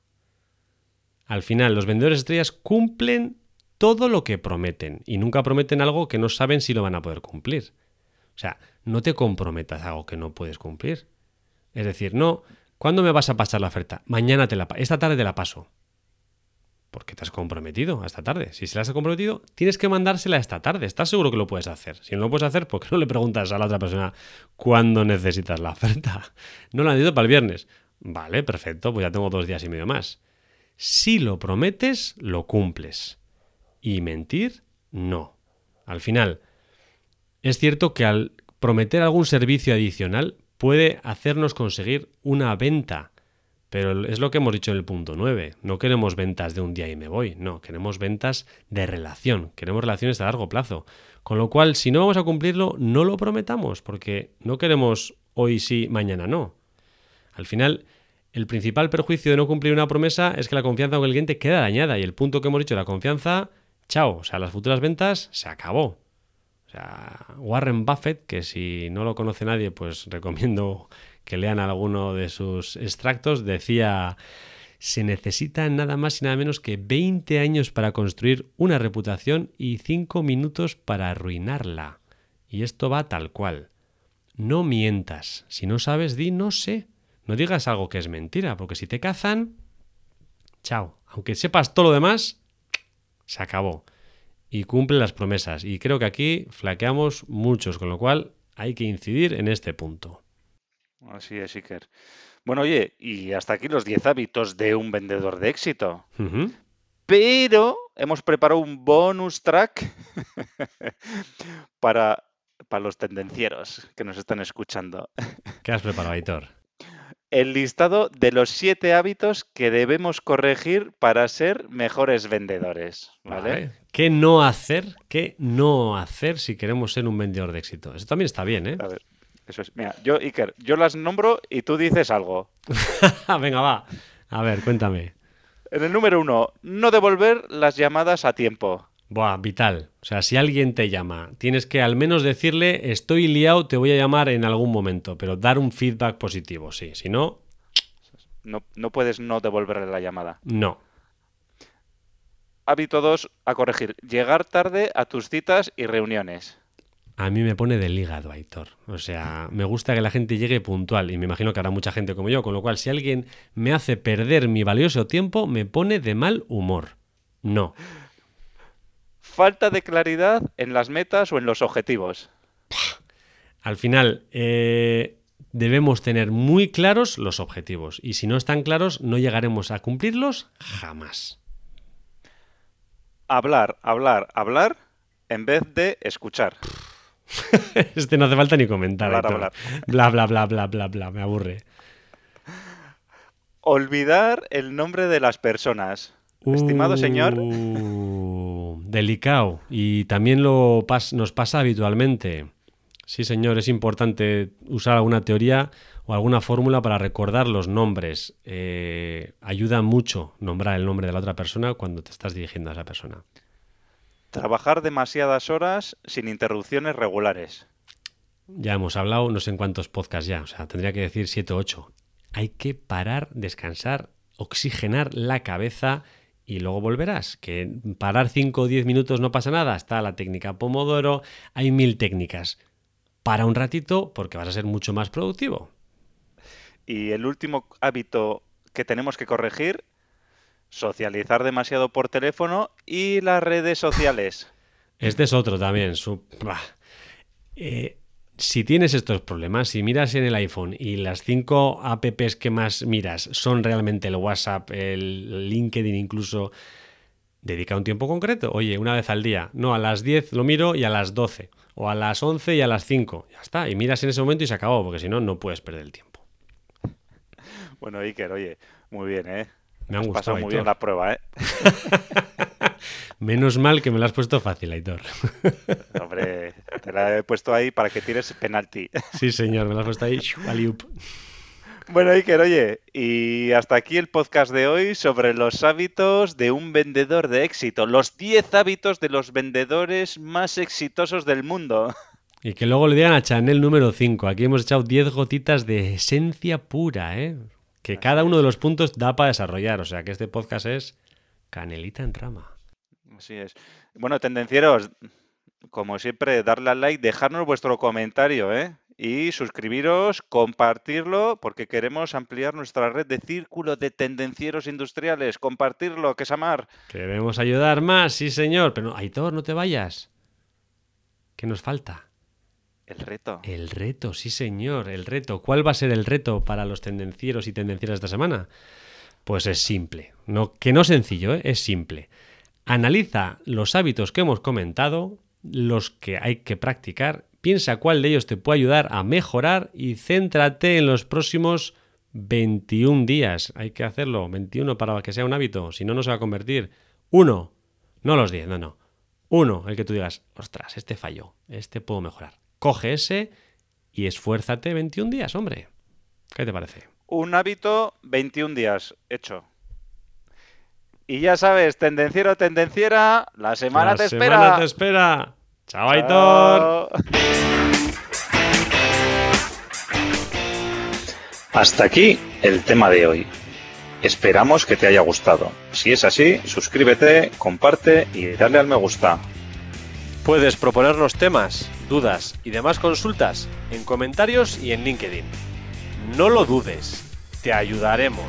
Al 1.25 1.41
final, 1.41 1.73
los 1.73 1.87
vendedores 1.87 2.19
estrellas 2.19 2.51
cumplen 2.51 3.40
todo 3.81 4.09
lo 4.09 4.23
que 4.23 4.37
prometen 4.37 5.01
y 5.07 5.17
nunca 5.17 5.41
prometen 5.41 5.81
algo 5.81 6.07
que 6.07 6.19
no 6.19 6.29
saben 6.29 6.61
si 6.61 6.75
lo 6.75 6.83
van 6.83 6.93
a 6.93 7.01
poder 7.01 7.21
cumplir. 7.21 7.73
O 8.35 8.37
sea, 8.37 8.59
no 8.83 9.01
te 9.01 9.15
comprometas 9.15 9.81
a 9.81 9.87
algo 9.87 10.05
que 10.05 10.17
no 10.17 10.35
puedes 10.35 10.59
cumplir. 10.59 11.07
Es 11.73 11.87
decir, 11.87 12.13
no, 12.13 12.43
¿cuándo 12.77 13.01
me 13.01 13.11
vas 13.11 13.29
a 13.29 13.37
pasar 13.37 13.59
la 13.59 13.69
oferta? 13.69 14.03
Mañana 14.05 14.47
te 14.47 14.55
la 14.55 14.67
esta 14.75 14.99
tarde 14.99 15.17
te 15.17 15.23
la 15.23 15.33
paso. 15.33 15.67
Porque 16.91 17.15
te 17.15 17.23
has 17.23 17.31
comprometido 17.31 18.03
a 18.03 18.05
esta 18.05 18.21
tarde. 18.21 18.53
Si 18.53 18.67
se 18.67 18.75
la 18.75 18.83
has 18.83 18.91
comprometido, 18.91 19.41
tienes 19.55 19.79
que 19.79 19.89
mandársela 19.89 20.37
esta 20.37 20.61
tarde. 20.61 20.85
¿Estás 20.85 21.09
seguro 21.09 21.31
que 21.31 21.37
lo 21.37 21.47
puedes 21.47 21.65
hacer? 21.65 21.97
Si 22.03 22.13
no 22.13 22.21
lo 22.21 22.29
puedes 22.29 22.47
hacer, 22.47 22.67
¿por 22.67 22.81
qué 22.81 22.89
no 22.91 22.99
le 22.99 23.07
preguntas 23.07 23.51
a 23.51 23.57
la 23.57 23.65
otra 23.65 23.79
persona 23.79 24.13
cuándo 24.57 25.03
necesitas 25.05 25.59
la 25.59 25.71
oferta? 25.71 26.35
No 26.71 26.83
la 26.83 26.91
necesito 26.91 27.15
para 27.15 27.23
el 27.23 27.29
viernes. 27.29 27.67
Vale, 27.99 28.43
perfecto, 28.43 28.93
pues 28.93 29.05
ya 29.05 29.11
tengo 29.11 29.31
dos 29.31 29.47
días 29.47 29.63
y 29.63 29.69
medio 29.69 29.87
más. 29.87 30.21
Si 30.77 31.17
lo 31.17 31.39
prometes, 31.39 32.13
lo 32.19 32.45
cumples. 32.45 33.20
Y 33.81 34.01
mentir, 34.01 34.63
no. 34.91 35.37
Al 35.85 36.01
final, 36.01 36.41
es 37.41 37.57
cierto 37.57 37.93
que 37.93 38.05
al 38.05 38.33
prometer 38.59 39.01
algún 39.01 39.25
servicio 39.25 39.73
adicional 39.73 40.37
puede 40.57 40.99
hacernos 41.03 41.53
conseguir 41.53 42.09
una 42.21 42.55
venta 42.55 43.11
pero 43.71 44.05
es 44.05 44.19
lo 44.19 44.31
que 44.31 44.39
hemos 44.39 44.51
dicho 44.51 44.71
en 44.71 44.77
el 44.77 44.83
punto 44.83 45.15
9. 45.15 45.53
No 45.61 45.79
queremos 45.79 46.17
ventas 46.17 46.53
de 46.53 46.59
un 46.59 46.73
día 46.73 46.89
y 46.89 46.97
me 46.97 47.07
voy. 47.07 47.35
No, 47.37 47.61
queremos 47.61 47.99
ventas 47.99 48.45
de 48.69 48.85
relación. 48.85 49.53
Queremos 49.55 49.81
relaciones 49.81 50.19
a 50.19 50.25
largo 50.25 50.49
plazo. 50.49 50.85
Con 51.23 51.37
lo 51.37 51.49
cual, 51.49 51.75
si 51.77 51.89
no 51.89 52.01
vamos 52.01 52.17
a 52.17 52.23
cumplirlo, 52.23 52.75
no 52.77 53.05
lo 53.05 53.15
prometamos, 53.15 53.81
porque 53.81 54.31
no 54.41 54.57
queremos 54.57 55.15
hoy 55.35 55.59
sí, 55.59 55.87
mañana 55.89 56.27
no. 56.27 56.53
Al 57.31 57.45
final, 57.45 57.85
el 58.33 58.45
principal 58.45 58.89
perjuicio 58.89 59.31
de 59.31 59.37
no 59.37 59.47
cumplir 59.47 59.71
una 59.71 59.87
promesa 59.87 60.33
es 60.37 60.49
que 60.49 60.55
la 60.55 60.63
confianza 60.63 60.97
con 60.97 61.05
el 61.05 61.11
cliente 61.11 61.37
queda 61.37 61.61
dañada. 61.61 61.97
Y 61.97 62.03
el 62.03 62.13
punto 62.13 62.41
que 62.41 62.49
hemos 62.49 62.59
dicho, 62.59 62.75
la 62.75 62.83
confianza, 62.83 63.51
chao. 63.91 64.17
O 64.17 64.23
sea, 64.23 64.39
las 64.39 64.51
futuras 64.51 64.79
ventas 64.79 65.29
se 65.31 65.49
acabó. 65.49 65.99
O 66.65 66.69
sea, 66.71 67.27
Warren 67.37 67.85
Buffett, 67.85 68.25
que 68.25 68.41
si 68.41 68.89
no 68.89 69.03
lo 69.03 69.13
conoce 69.13 69.45
nadie, 69.45 69.69
pues 69.69 70.05
recomiendo 70.09 70.89
que 71.25 71.37
lean 71.37 71.59
alguno 71.59 72.15
de 72.15 72.29
sus 72.29 72.77
extractos, 72.77 73.45
decía, 73.45 74.17
se 74.79 75.03
necesitan 75.03 75.75
nada 75.75 75.97
más 75.97 76.21
y 76.21 76.25
nada 76.25 76.37
menos 76.37 76.59
que 76.59 76.77
20 76.77 77.39
años 77.39 77.69
para 77.71 77.91
construir 77.91 78.49
una 78.57 78.79
reputación 78.79 79.51
y 79.57 79.77
5 79.77 80.23
minutos 80.23 80.75
para 80.75 81.11
arruinarla. 81.11 81.99
Y 82.47 82.63
esto 82.63 82.89
va 82.89 83.07
tal 83.07 83.31
cual. 83.31 83.69
No 84.35 84.63
mientas. 84.63 85.45
Si 85.49 85.67
no 85.67 85.77
sabes, 85.77 86.15
di 86.15 86.31
no 86.31 86.51
sé. 86.51 86.87
No 87.25 87.35
digas 87.35 87.67
algo 87.67 87.89
que 87.89 87.97
es 87.97 88.07
mentira, 88.07 88.57
porque 88.57 88.75
si 88.75 88.87
te 88.87 88.99
cazan, 88.99 89.57
chao. 90.63 90.97
Aunque 91.05 91.35
sepas 91.35 91.73
todo 91.73 91.87
lo 91.87 91.91
demás, 91.91 92.40
se 93.31 93.41
acabó. 93.41 93.85
Y 94.49 94.65
cumple 94.65 94.99
las 94.99 95.13
promesas. 95.13 95.63
Y 95.63 95.79
creo 95.79 95.99
que 95.99 96.05
aquí 96.05 96.47
flaqueamos 96.49 97.27
muchos, 97.29 97.77
con 97.77 97.87
lo 97.87 97.97
cual 97.97 98.33
hay 98.57 98.73
que 98.73 98.83
incidir 98.83 99.33
en 99.33 99.47
este 99.47 99.73
punto. 99.73 100.21
Así 101.07 101.37
es, 101.37 101.55
Iker. 101.55 101.87
Bueno, 102.43 102.63
oye, 102.63 102.95
y 102.99 103.31
hasta 103.31 103.53
aquí 103.53 103.69
los 103.69 103.85
10 103.85 104.05
hábitos 104.05 104.57
de 104.57 104.75
un 104.75 104.91
vendedor 104.91 105.39
de 105.39 105.47
éxito. 105.47 106.05
Pero 107.05 107.77
hemos 107.95 108.21
preparado 108.21 108.59
un 108.59 108.83
bonus 108.83 109.41
track 109.43 109.89
para, 111.79 112.25
para 112.67 112.83
los 112.83 112.97
tendencieros 112.97 113.87
que 113.95 114.03
nos 114.03 114.17
están 114.17 114.41
escuchando. 114.41 115.09
¿Qué 115.63 115.71
has 115.71 115.81
preparado, 115.81 116.13
Aitor? 116.13 116.60
El 117.31 117.53
listado 117.53 118.09
de 118.09 118.31
los 118.31 118.49
siete 118.49 118.93
hábitos 118.93 119.45
que 119.45 119.71
debemos 119.71 120.19
corregir 120.21 120.91
para 120.99 121.27
ser 121.29 121.69
mejores 121.69 122.27
vendedores. 122.27 123.09
¿vale? 123.23 123.71
¿Qué 123.91 124.09
no 124.09 124.43
hacer? 124.43 124.95
¿Qué 125.07 125.35
no 125.39 125.97
hacer 125.97 126.39
si 126.39 126.57
queremos 126.57 126.93
ser 126.93 127.07
un 127.07 127.17
vendedor 127.17 127.53
de 127.53 127.59
éxito? 127.59 127.95
Eso 127.95 128.05
también 128.05 128.25
está 128.25 128.43
bien, 128.43 128.67
¿eh? 128.67 128.77
A 128.79 128.87
ver. 128.87 129.01
Eso 129.47 129.61
es. 129.61 129.75
Mira, 129.75 129.95
yo, 130.03 130.17
Iker, 130.17 130.53
yo 130.57 130.75
las 130.75 130.95
nombro 130.95 131.39
y 131.49 131.61
tú 131.63 131.77
dices 131.77 132.11
algo. 132.11 132.49
Venga, 133.41 133.61
va. 133.61 133.85
A 134.29 134.41
ver, 134.41 134.61
cuéntame. 134.61 135.13
En 135.71 135.83
el 135.83 135.93
número 135.93 136.19
uno, 136.19 136.53
no 136.61 136.91
devolver 136.91 137.49
las 137.49 137.77
llamadas 137.77 138.25
a 138.25 138.33
tiempo. 138.33 138.89
Buah, 139.11 139.37
vital. 139.37 139.89
O 140.01 140.05
sea, 140.05 140.21
si 140.21 140.37
alguien 140.37 140.73
te 140.73 140.89
llama, 140.89 141.31
tienes 141.37 141.65
que 141.65 141.81
al 141.81 141.95
menos 141.95 142.23
decirle, 142.23 142.91
estoy 142.91 143.27
liado, 143.27 143.67
te 143.67 143.75
voy 143.75 143.91
a 143.91 143.97
llamar 143.97 144.29
en 144.29 144.45
algún 144.45 144.71
momento, 144.71 145.17
pero 145.17 145.35
dar 145.35 145.59
un 145.59 145.73
feedback 145.73 146.17
positivo, 146.17 146.71
sí. 146.71 146.95
Si 146.95 147.09
no... 147.09 147.39
No, 148.43 148.63
no 148.75 148.89
puedes 148.89 149.19
no 149.19 149.39
devolverle 149.39 149.85
la 149.85 149.99
llamada. 149.99 150.39
No. 150.43 150.79
Hábito 152.65 153.01
2 153.01 153.29
a 153.45 153.53
corregir. 153.53 153.95
Llegar 154.01 154.45
tarde 154.45 154.89
a 154.95 155.05
tus 155.05 155.29
citas 155.29 155.73
y 155.75 155.85
reuniones 155.85 156.57
a 157.17 157.29
mí 157.29 157.41
me 157.41 157.55
pone 157.55 157.77
del 157.77 157.99
hígado, 157.99 158.31
Aitor. 158.31 158.69
O 158.87 158.97
sea, 158.97 159.47
me 159.51 159.63
gusta 159.63 159.93
que 159.93 160.01
la 160.01 160.09
gente 160.09 160.37
llegue 160.37 160.59
puntual 160.59 161.11
y 161.11 161.17
me 161.17 161.25
imagino 161.25 161.53
que 161.53 161.59
habrá 161.59 161.69
mucha 161.69 161.91
gente 161.91 162.15
como 162.15 162.29
yo, 162.29 162.41
con 162.41 162.53
lo 162.53 162.61
cual 162.61 162.77
si 162.77 162.89
alguien 162.89 163.27
me 163.53 163.73
hace 163.73 163.95
perder 163.95 164.47
mi 164.47 164.63
valioso 164.63 165.05
tiempo, 165.05 165.45
me 165.45 165.65
pone 165.65 165.99
de 165.99 166.15
mal 166.15 166.45
humor. 166.47 166.97
No. 167.43 167.75
Falta 169.21 169.69
de 169.69 169.81
claridad 169.81 170.51
en 170.57 170.73
las 170.73 170.89
metas 170.89 171.31
o 171.31 171.37
en 171.37 171.45
los 171.45 171.61
objetivos. 171.61 172.29
Al 173.61 173.77
final, 173.77 174.25
eh, 174.31 175.17
debemos 175.51 176.01
tener 176.01 176.31
muy 176.31 176.71
claros 176.71 177.17
los 177.17 177.39
objetivos 177.39 177.99
y 178.03 178.13
si 178.13 178.27
no 178.27 178.37
están 178.37 178.63
claros, 178.63 179.01
no 179.01 179.17
llegaremos 179.17 179.71
a 179.71 179.79
cumplirlos 179.79 180.49
jamás. 180.59 181.39
Hablar, 183.27 183.77
hablar, 183.81 184.27
hablar 184.33 184.77
en 185.29 185.45
vez 185.45 185.61
de 185.73 185.97
escuchar. 186.01 186.57
este 187.95 188.17
no 188.17 188.25
hace 188.25 188.35
falta 188.35 188.57
ni 188.57 188.67
comentar. 188.67 189.09
Bla, 189.87 190.09
bla, 190.09 190.25
bla, 190.25 190.45
bla, 190.45 190.67
bla, 190.67 190.87
bla, 190.87 191.11
me 191.11 191.21
aburre. 191.21 191.63
Olvidar 193.61 194.47
el 194.49 194.75
nombre 194.75 195.07
de 195.07 195.19
las 195.19 195.37
personas. 195.37 196.13
Estimado 196.45 196.97
señor. 196.97 197.35
Delicado. 198.91 199.61
Y 199.69 200.03
también 200.05 200.43
lo 200.43 200.85
nos 201.13 201.31
pasa 201.31 201.61
habitualmente. 201.61 202.51
Sí, 203.05 203.23
señor, 203.23 203.57
es 203.57 203.69
importante 203.69 204.51
usar 204.67 204.97
alguna 204.97 205.21
teoría 205.21 205.71
o 206.05 206.13
alguna 206.13 206.41
fórmula 206.41 206.81
para 206.81 206.97
recordar 206.97 207.47
los 207.47 207.69
nombres. 207.69 208.35
Eh, 208.43 209.31
ayuda 209.39 209.81
mucho 209.81 210.35
nombrar 210.39 210.75
el 210.75 210.85
nombre 210.85 211.07
de 211.07 211.13
la 211.13 211.19
otra 211.19 211.37
persona 211.37 211.73
cuando 211.73 212.03
te 212.03 212.11
estás 212.11 212.33
dirigiendo 212.33 212.69
a 212.69 212.73
esa 212.73 212.83
persona. 212.83 213.23
Trabajar 214.29 214.81
demasiadas 214.81 215.49
horas 215.49 215.95
sin 216.03 216.27
interrupciones 216.27 216.93
regulares. 216.93 217.67
Ya 218.47 218.73
hemos 218.73 218.97
hablado 218.97 219.29
no 219.31 219.39
sé 219.39 219.51
en 219.51 219.57
cuántos 219.57 219.87
podcasts 219.87 220.27
ya, 220.27 220.41
o 220.41 220.47
sea, 220.47 220.67
tendría 220.67 220.91
que 220.91 220.99
decir 220.99 221.29
7 221.29 221.53
o 221.53 221.57
8. 221.57 221.93
Hay 222.33 222.49
que 222.49 222.73
parar, 222.75 223.29
descansar, 223.31 224.09
oxigenar 224.35 225.13
la 225.13 225.43
cabeza 225.43 226.03
y 226.51 226.59
luego 226.59 226.81
volverás. 226.81 227.37
Que 227.37 227.79
parar 227.97 228.27
5 228.27 228.63
o 228.63 228.67
10 228.67 228.85
minutos 228.85 229.21
no 229.21 229.31
pasa 229.31 229.51
nada. 229.51 229.73
Está 229.73 230.01
la 230.01 230.17
técnica 230.17 230.59
Pomodoro, 230.59 231.21
hay 231.53 231.71
mil 231.71 231.97
técnicas. 231.97 232.59
Para 233.23 233.45
un 233.45 233.55
ratito 233.55 234.11
porque 234.13 234.37
vas 234.37 234.49
a 234.49 234.51
ser 234.51 234.65
mucho 234.65 234.91
más 234.91 235.09
productivo. 235.09 235.69
Y 236.85 237.11
el 237.11 237.25
último 237.25 237.67
hábito 237.79 238.43
que 238.73 238.83
tenemos 238.83 239.15
que 239.15 239.25
corregir 239.25 239.85
socializar 240.67 241.45
demasiado 241.45 241.87
por 241.87 242.09
teléfono 242.09 242.71
y 242.85 243.21
las 243.21 243.41
redes 243.41 243.79
sociales. 243.79 244.51
Este 244.99 245.23
es 245.23 245.31
otro 245.31 245.57
también. 245.57 245.93
Eh, 247.55 247.97
si 248.41 248.63
tienes 248.63 248.93
estos 248.93 249.21
problemas, 249.21 249.69
si 249.69 249.83
miras 249.83 250.15
en 250.15 250.23
el 250.23 250.35
iPhone 250.35 250.75
y 250.77 250.97
las 250.97 251.21
cinco 251.21 251.79
apps 251.83 252.35
que 252.35 252.49
más 252.49 252.85
miras 252.85 253.29
son 253.31 253.63
realmente 253.63 254.07
el 254.07 254.15
WhatsApp, 254.15 254.71
el 254.71 255.49
LinkedIn 255.49 255.95
incluso, 255.95 256.51
dedica 257.41 257.77
un 257.77 257.83
tiempo 257.83 258.07
concreto. 258.07 258.51
Oye, 258.51 258.77
una 258.79 258.95
vez 258.95 259.09
al 259.09 259.21
día. 259.21 259.49
No, 259.53 259.75
a 259.75 259.77
las 259.77 260.03
10 260.03 260.33
lo 260.33 260.43
miro 260.43 260.75
y 260.75 260.83
a 260.83 260.89
las 260.89 261.13
12. 261.13 261.49
O 261.75 261.89
a 261.89 261.95
las 261.95 262.21
11 262.23 262.55
y 262.55 262.61
a 262.61 262.67
las 262.67 262.85
5. 262.85 263.27
Ya 263.31 263.41
está. 263.41 263.69
Y 263.69 263.75
miras 263.75 264.03
en 264.03 264.09
ese 264.09 264.21
momento 264.21 264.43
y 264.43 264.47
se 264.47 264.53
acabó, 264.55 264.83
porque 264.83 264.99
si 264.99 265.07
no, 265.07 265.21
no 265.21 265.39
puedes 265.39 265.61
perder 265.61 265.81
el 265.81 265.91
tiempo. 265.91 266.19
Bueno, 267.79 267.99
Iker, 267.99 268.31
oye, 268.31 268.57
muy 268.89 269.09
bien, 269.09 269.27
¿eh? 269.27 269.47
Me 269.87 269.97
han 269.97 270.07
gustado. 270.07 270.37
muy 270.37 270.51
bien 270.51 270.65
la 270.65 270.77
prueba, 270.77 271.13
¿eh? 271.13 271.19
Menos 273.19 273.57
mal 273.57 273.81
que 273.81 273.91
me 273.91 273.99
la 273.99 274.07
has 274.07 274.13
puesto 274.13 274.39
fácil, 274.39 274.71
Aitor. 274.71 275.01
Hombre, 276.01 276.53
te 276.81 276.91
la 276.91 277.17
he 277.17 277.23
puesto 277.23 277.53
ahí 277.53 277.71
para 277.71 277.89
que 277.89 278.01
tires 278.01 278.33
penalti. 278.33 278.89
Sí, 279.19 279.31
señor, 279.31 279.67
me 279.67 279.73
la 279.73 279.81
has 279.81 279.85
puesto 279.85 280.05
ahí. 280.05 280.19
Bueno, 281.89 282.11
Iker, 282.11 282.39
oye, 282.39 282.79
y 282.93 283.51
hasta 283.51 283.75
aquí 283.75 283.97
el 283.97 284.07
podcast 284.07 284.51
de 284.51 284.67
hoy 284.67 284.95
sobre 284.95 285.33
los 285.33 285.63
hábitos 285.63 286.37
de 286.37 286.51
un 286.51 286.71
vendedor 286.71 287.27
de 287.27 287.43
éxito. 287.43 287.85
Los 287.85 288.17
10 288.17 288.53
hábitos 288.53 288.99
de 288.99 289.09
los 289.09 289.33
vendedores 289.33 290.17
más 290.17 290.57
exitosos 290.57 291.25
del 291.25 291.43
mundo. 291.43 291.93
Y 292.43 292.53
que 292.53 292.65
luego 292.65 292.87
le 292.87 292.95
digan 292.95 293.13
a 293.13 293.21
Chanel 293.21 293.61
número 293.61 293.91
5. 293.91 294.27
Aquí 294.27 294.45
hemos 294.45 294.63
echado 294.63 294.83
10 294.83 295.09
gotitas 295.09 295.65
de 295.65 295.95
esencia 295.95 296.57
pura, 296.57 297.19
¿eh? 297.19 297.35
Que 297.81 297.97
cada 297.97 298.23
uno 298.23 298.37
de 298.37 298.43
los 298.43 298.57
puntos 298.57 298.93
da 298.93 299.15
para 299.15 299.27
desarrollar. 299.27 299.79
O 299.81 299.85
sea 299.85 300.03
que 300.03 300.11
este 300.11 300.27
podcast 300.27 300.65
es 300.65 300.97
canelita 301.49 302.03
en 302.03 302.13
rama. 302.13 302.50
Así 303.21 303.35
es. 303.35 303.53
Bueno, 303.93 304.19
tendencieros, 304.19 304.89
como 305.69 305.99
siempre, 305.99 306.41
darle 306.41 306.71
al 306.71 306.81
like, 306.81 306.99
dejarnos 306.99 307.45
vuestro 307.45 307.77
comentario, 307.77 308.51
¿eh? 308.51 308.75
Y 308.97 309.31
suscribiros, 309.31 310.23
compartirlo, 310.23 311.37
porque 311.39 311.67
queremos 311.67 312.15
ampliar 312.15 312.55
nuestra 312.55 312.89
red 312.89 313.05
de 313.05 313.19
círculo 313.19 313.75
de 313.75 313.91
tendencieros 313.91 314.65
industriales. 314.65 315.37
Compartirlo, 315.37 316.15
que 316.15 316.23
es 316.23 316.31
amar. 316.31 316.67
Queremos 316.87 317.37
ayudar 317.37 317.81
más, 317.81 318.13
sí 318.13 318.31
señor. 318.31 318.73
Pero 318.73 318.97
Aitor, 318.97 319.33
no 319.33 319.43
te 319.43 319.53
vayas. 319.53 320.09
¿Qué 321.35 321.45
nos 321.45 321.61
falta? 321.61 322.07
El 322.87 322.97
reto. 322.97 323.39
El 323.43 323.69
reto, 323.69 324.15
sí 324.15 324.31
señor, 324.31 324.89
el 324.89 325.05
reto. 325.05 325.43
¿Cuál 325.43 325.65
va 325.65 325.71
a 325.71 325.75
ser 325.75 325.91
el 325.91 326.05
reto 326.05 326.43
para 326.43 326.65
los 326.65 326.81
tendencieros 326.81 327.45
y 327.45 327.53
tendencieras 327.53 327.95
esta 327.95 328.07
semana? 328.07 328.49
Pues 329.23 329.45
es 329.45 329.59
simple. 329.59 330.13
No, 330.25 330.53
que 330.53 330.73
no 330.73 330.83
sencillo, 330.83 331.35
¿eh? 331.35 331.41
es 331.43 331.59
simple. 331.59 332.09
Analiza 332.65 333.39
los 333.45 333.75
hábitos 333.75 334.11
que 334.11 334.21
hemos 334.21 334.39
comentado, 334.39 335.17
los 335.43 335.89
que 335.89 336.17
hay 336.17 336.37
que 336.37 336.57
practicar, 336.57 337.25
piensa 337.41 337.77
cuál 337.77 338.01
de 338.01 338.09
ellos 338.09 338.27
te 338.27 338.37
puede 338.37 338.59
ayudar 338.59 338.87
a 338.91 339.03
mejorar 339.03 339.71
y 339.73 339.95
céntrate 339.95 340.77
en 340.77 340.85
los 340.85 341.05
próximos 341.05 341.73
21 342.13 343.05
días. 343.05 343.51
Hay 343.55 343.71
que 343.71 343.83
hacerlo, 343.83 344.29
21 344.29 344.77
para 344.77 345.01
que 345.01 345.13
sea 345.13 345.25
un 345.25 345.33
hábito, 345.33 345.71
si 345.71 345.85
no, 345.85 345.93
no 345.93 346.03
se 346.03 346.11
va 346.11 346.17
a 346.17 346.19
convertir. 346.19 346.71
Uno, 347.09 347.53
no 348.03 348.15
los 348.15 348.31
10, 348.31 348.47
no, 348.47 348.57
no. 348.57 348.77
Uno, 349.29 349.65
el 349.67 349.75
que 349.75 349.85
tú 349.85 349.93
digas, 349.93 350.23
ostras, 350.35 350.77
este 350.77 350.95
falló, 350.95 351.35
este 351.47 351.81
puedo 351.81 352.01
mejorar. 352.01 352.39
Coge 352.59 352.93
ese 352.93 353.31
y 353.91 354.05
esfuérzate 354.05 354.73
21 354.73 355.09
días, 355.09 355.35
hombre. 355.35 355.69
¿Qué 356.35 356.45
te 356.45 356.53
parece? 356.53 356.87
Un 357.07 357.33
hábito, 357.33 357.93
21 358.03 358.55
días, 358.55 358.95
hecho. 359.09 359.45
Y 361.07 361.19
ya 361.19 361.35
sabes, 361.37 361.77
tendenciero, 361.77 362.35
tendenciera, 362.37 363.27
la 363.35 363.55
semana 363.55 363.91
La 363.91 363.97
te 363.97 364.09
semana 364.09 364.35
espera. 364.35 364.57
te 364.57 364.63
espera. 364.65 365.33
Chao, 365.67 365.89
Aitor. 365.89 366.89
Hasta 371.53 371.83
aquí 371.83 372.17
el 372.41 372.63
tema 372.63 372.89
de 372.89 373.07
hoy. 373.07 373.27
Esperamos 374.01 374.65
que 374.65 374.77
te 374.77 374.87
haya 374.87 375.01
gustado. 375.01 375.51
Si 375.73 375.91
es 375.91 376.03
así, 376.05 376.39
suscríbete, 376.45 377.31
comparte 377.37 378.07
y 378.13 378.27
dale 378.27 378.57
al 378.57 378.67
me 378.67 378.75
gusta. 378.75 379.19
Puedes 380.23 380.55
proponernos 380.55 381.15
temas, 381.15 381.69
dudas 381.89 382.35
y 382.43 382.51
demás 382.51 382.79
consultas 382.79 383.47
en 383.71 383.83
comentarios 383.83 384.57
y 384.59 384.71
en 384.71 384.83
LinkedIn. 384.83 385.25
No 386.15 386.29
lo 386.29 386.45
dudes, 386.45 387.03
te 387.41 387.53
ayudaremos. 387.53 388.25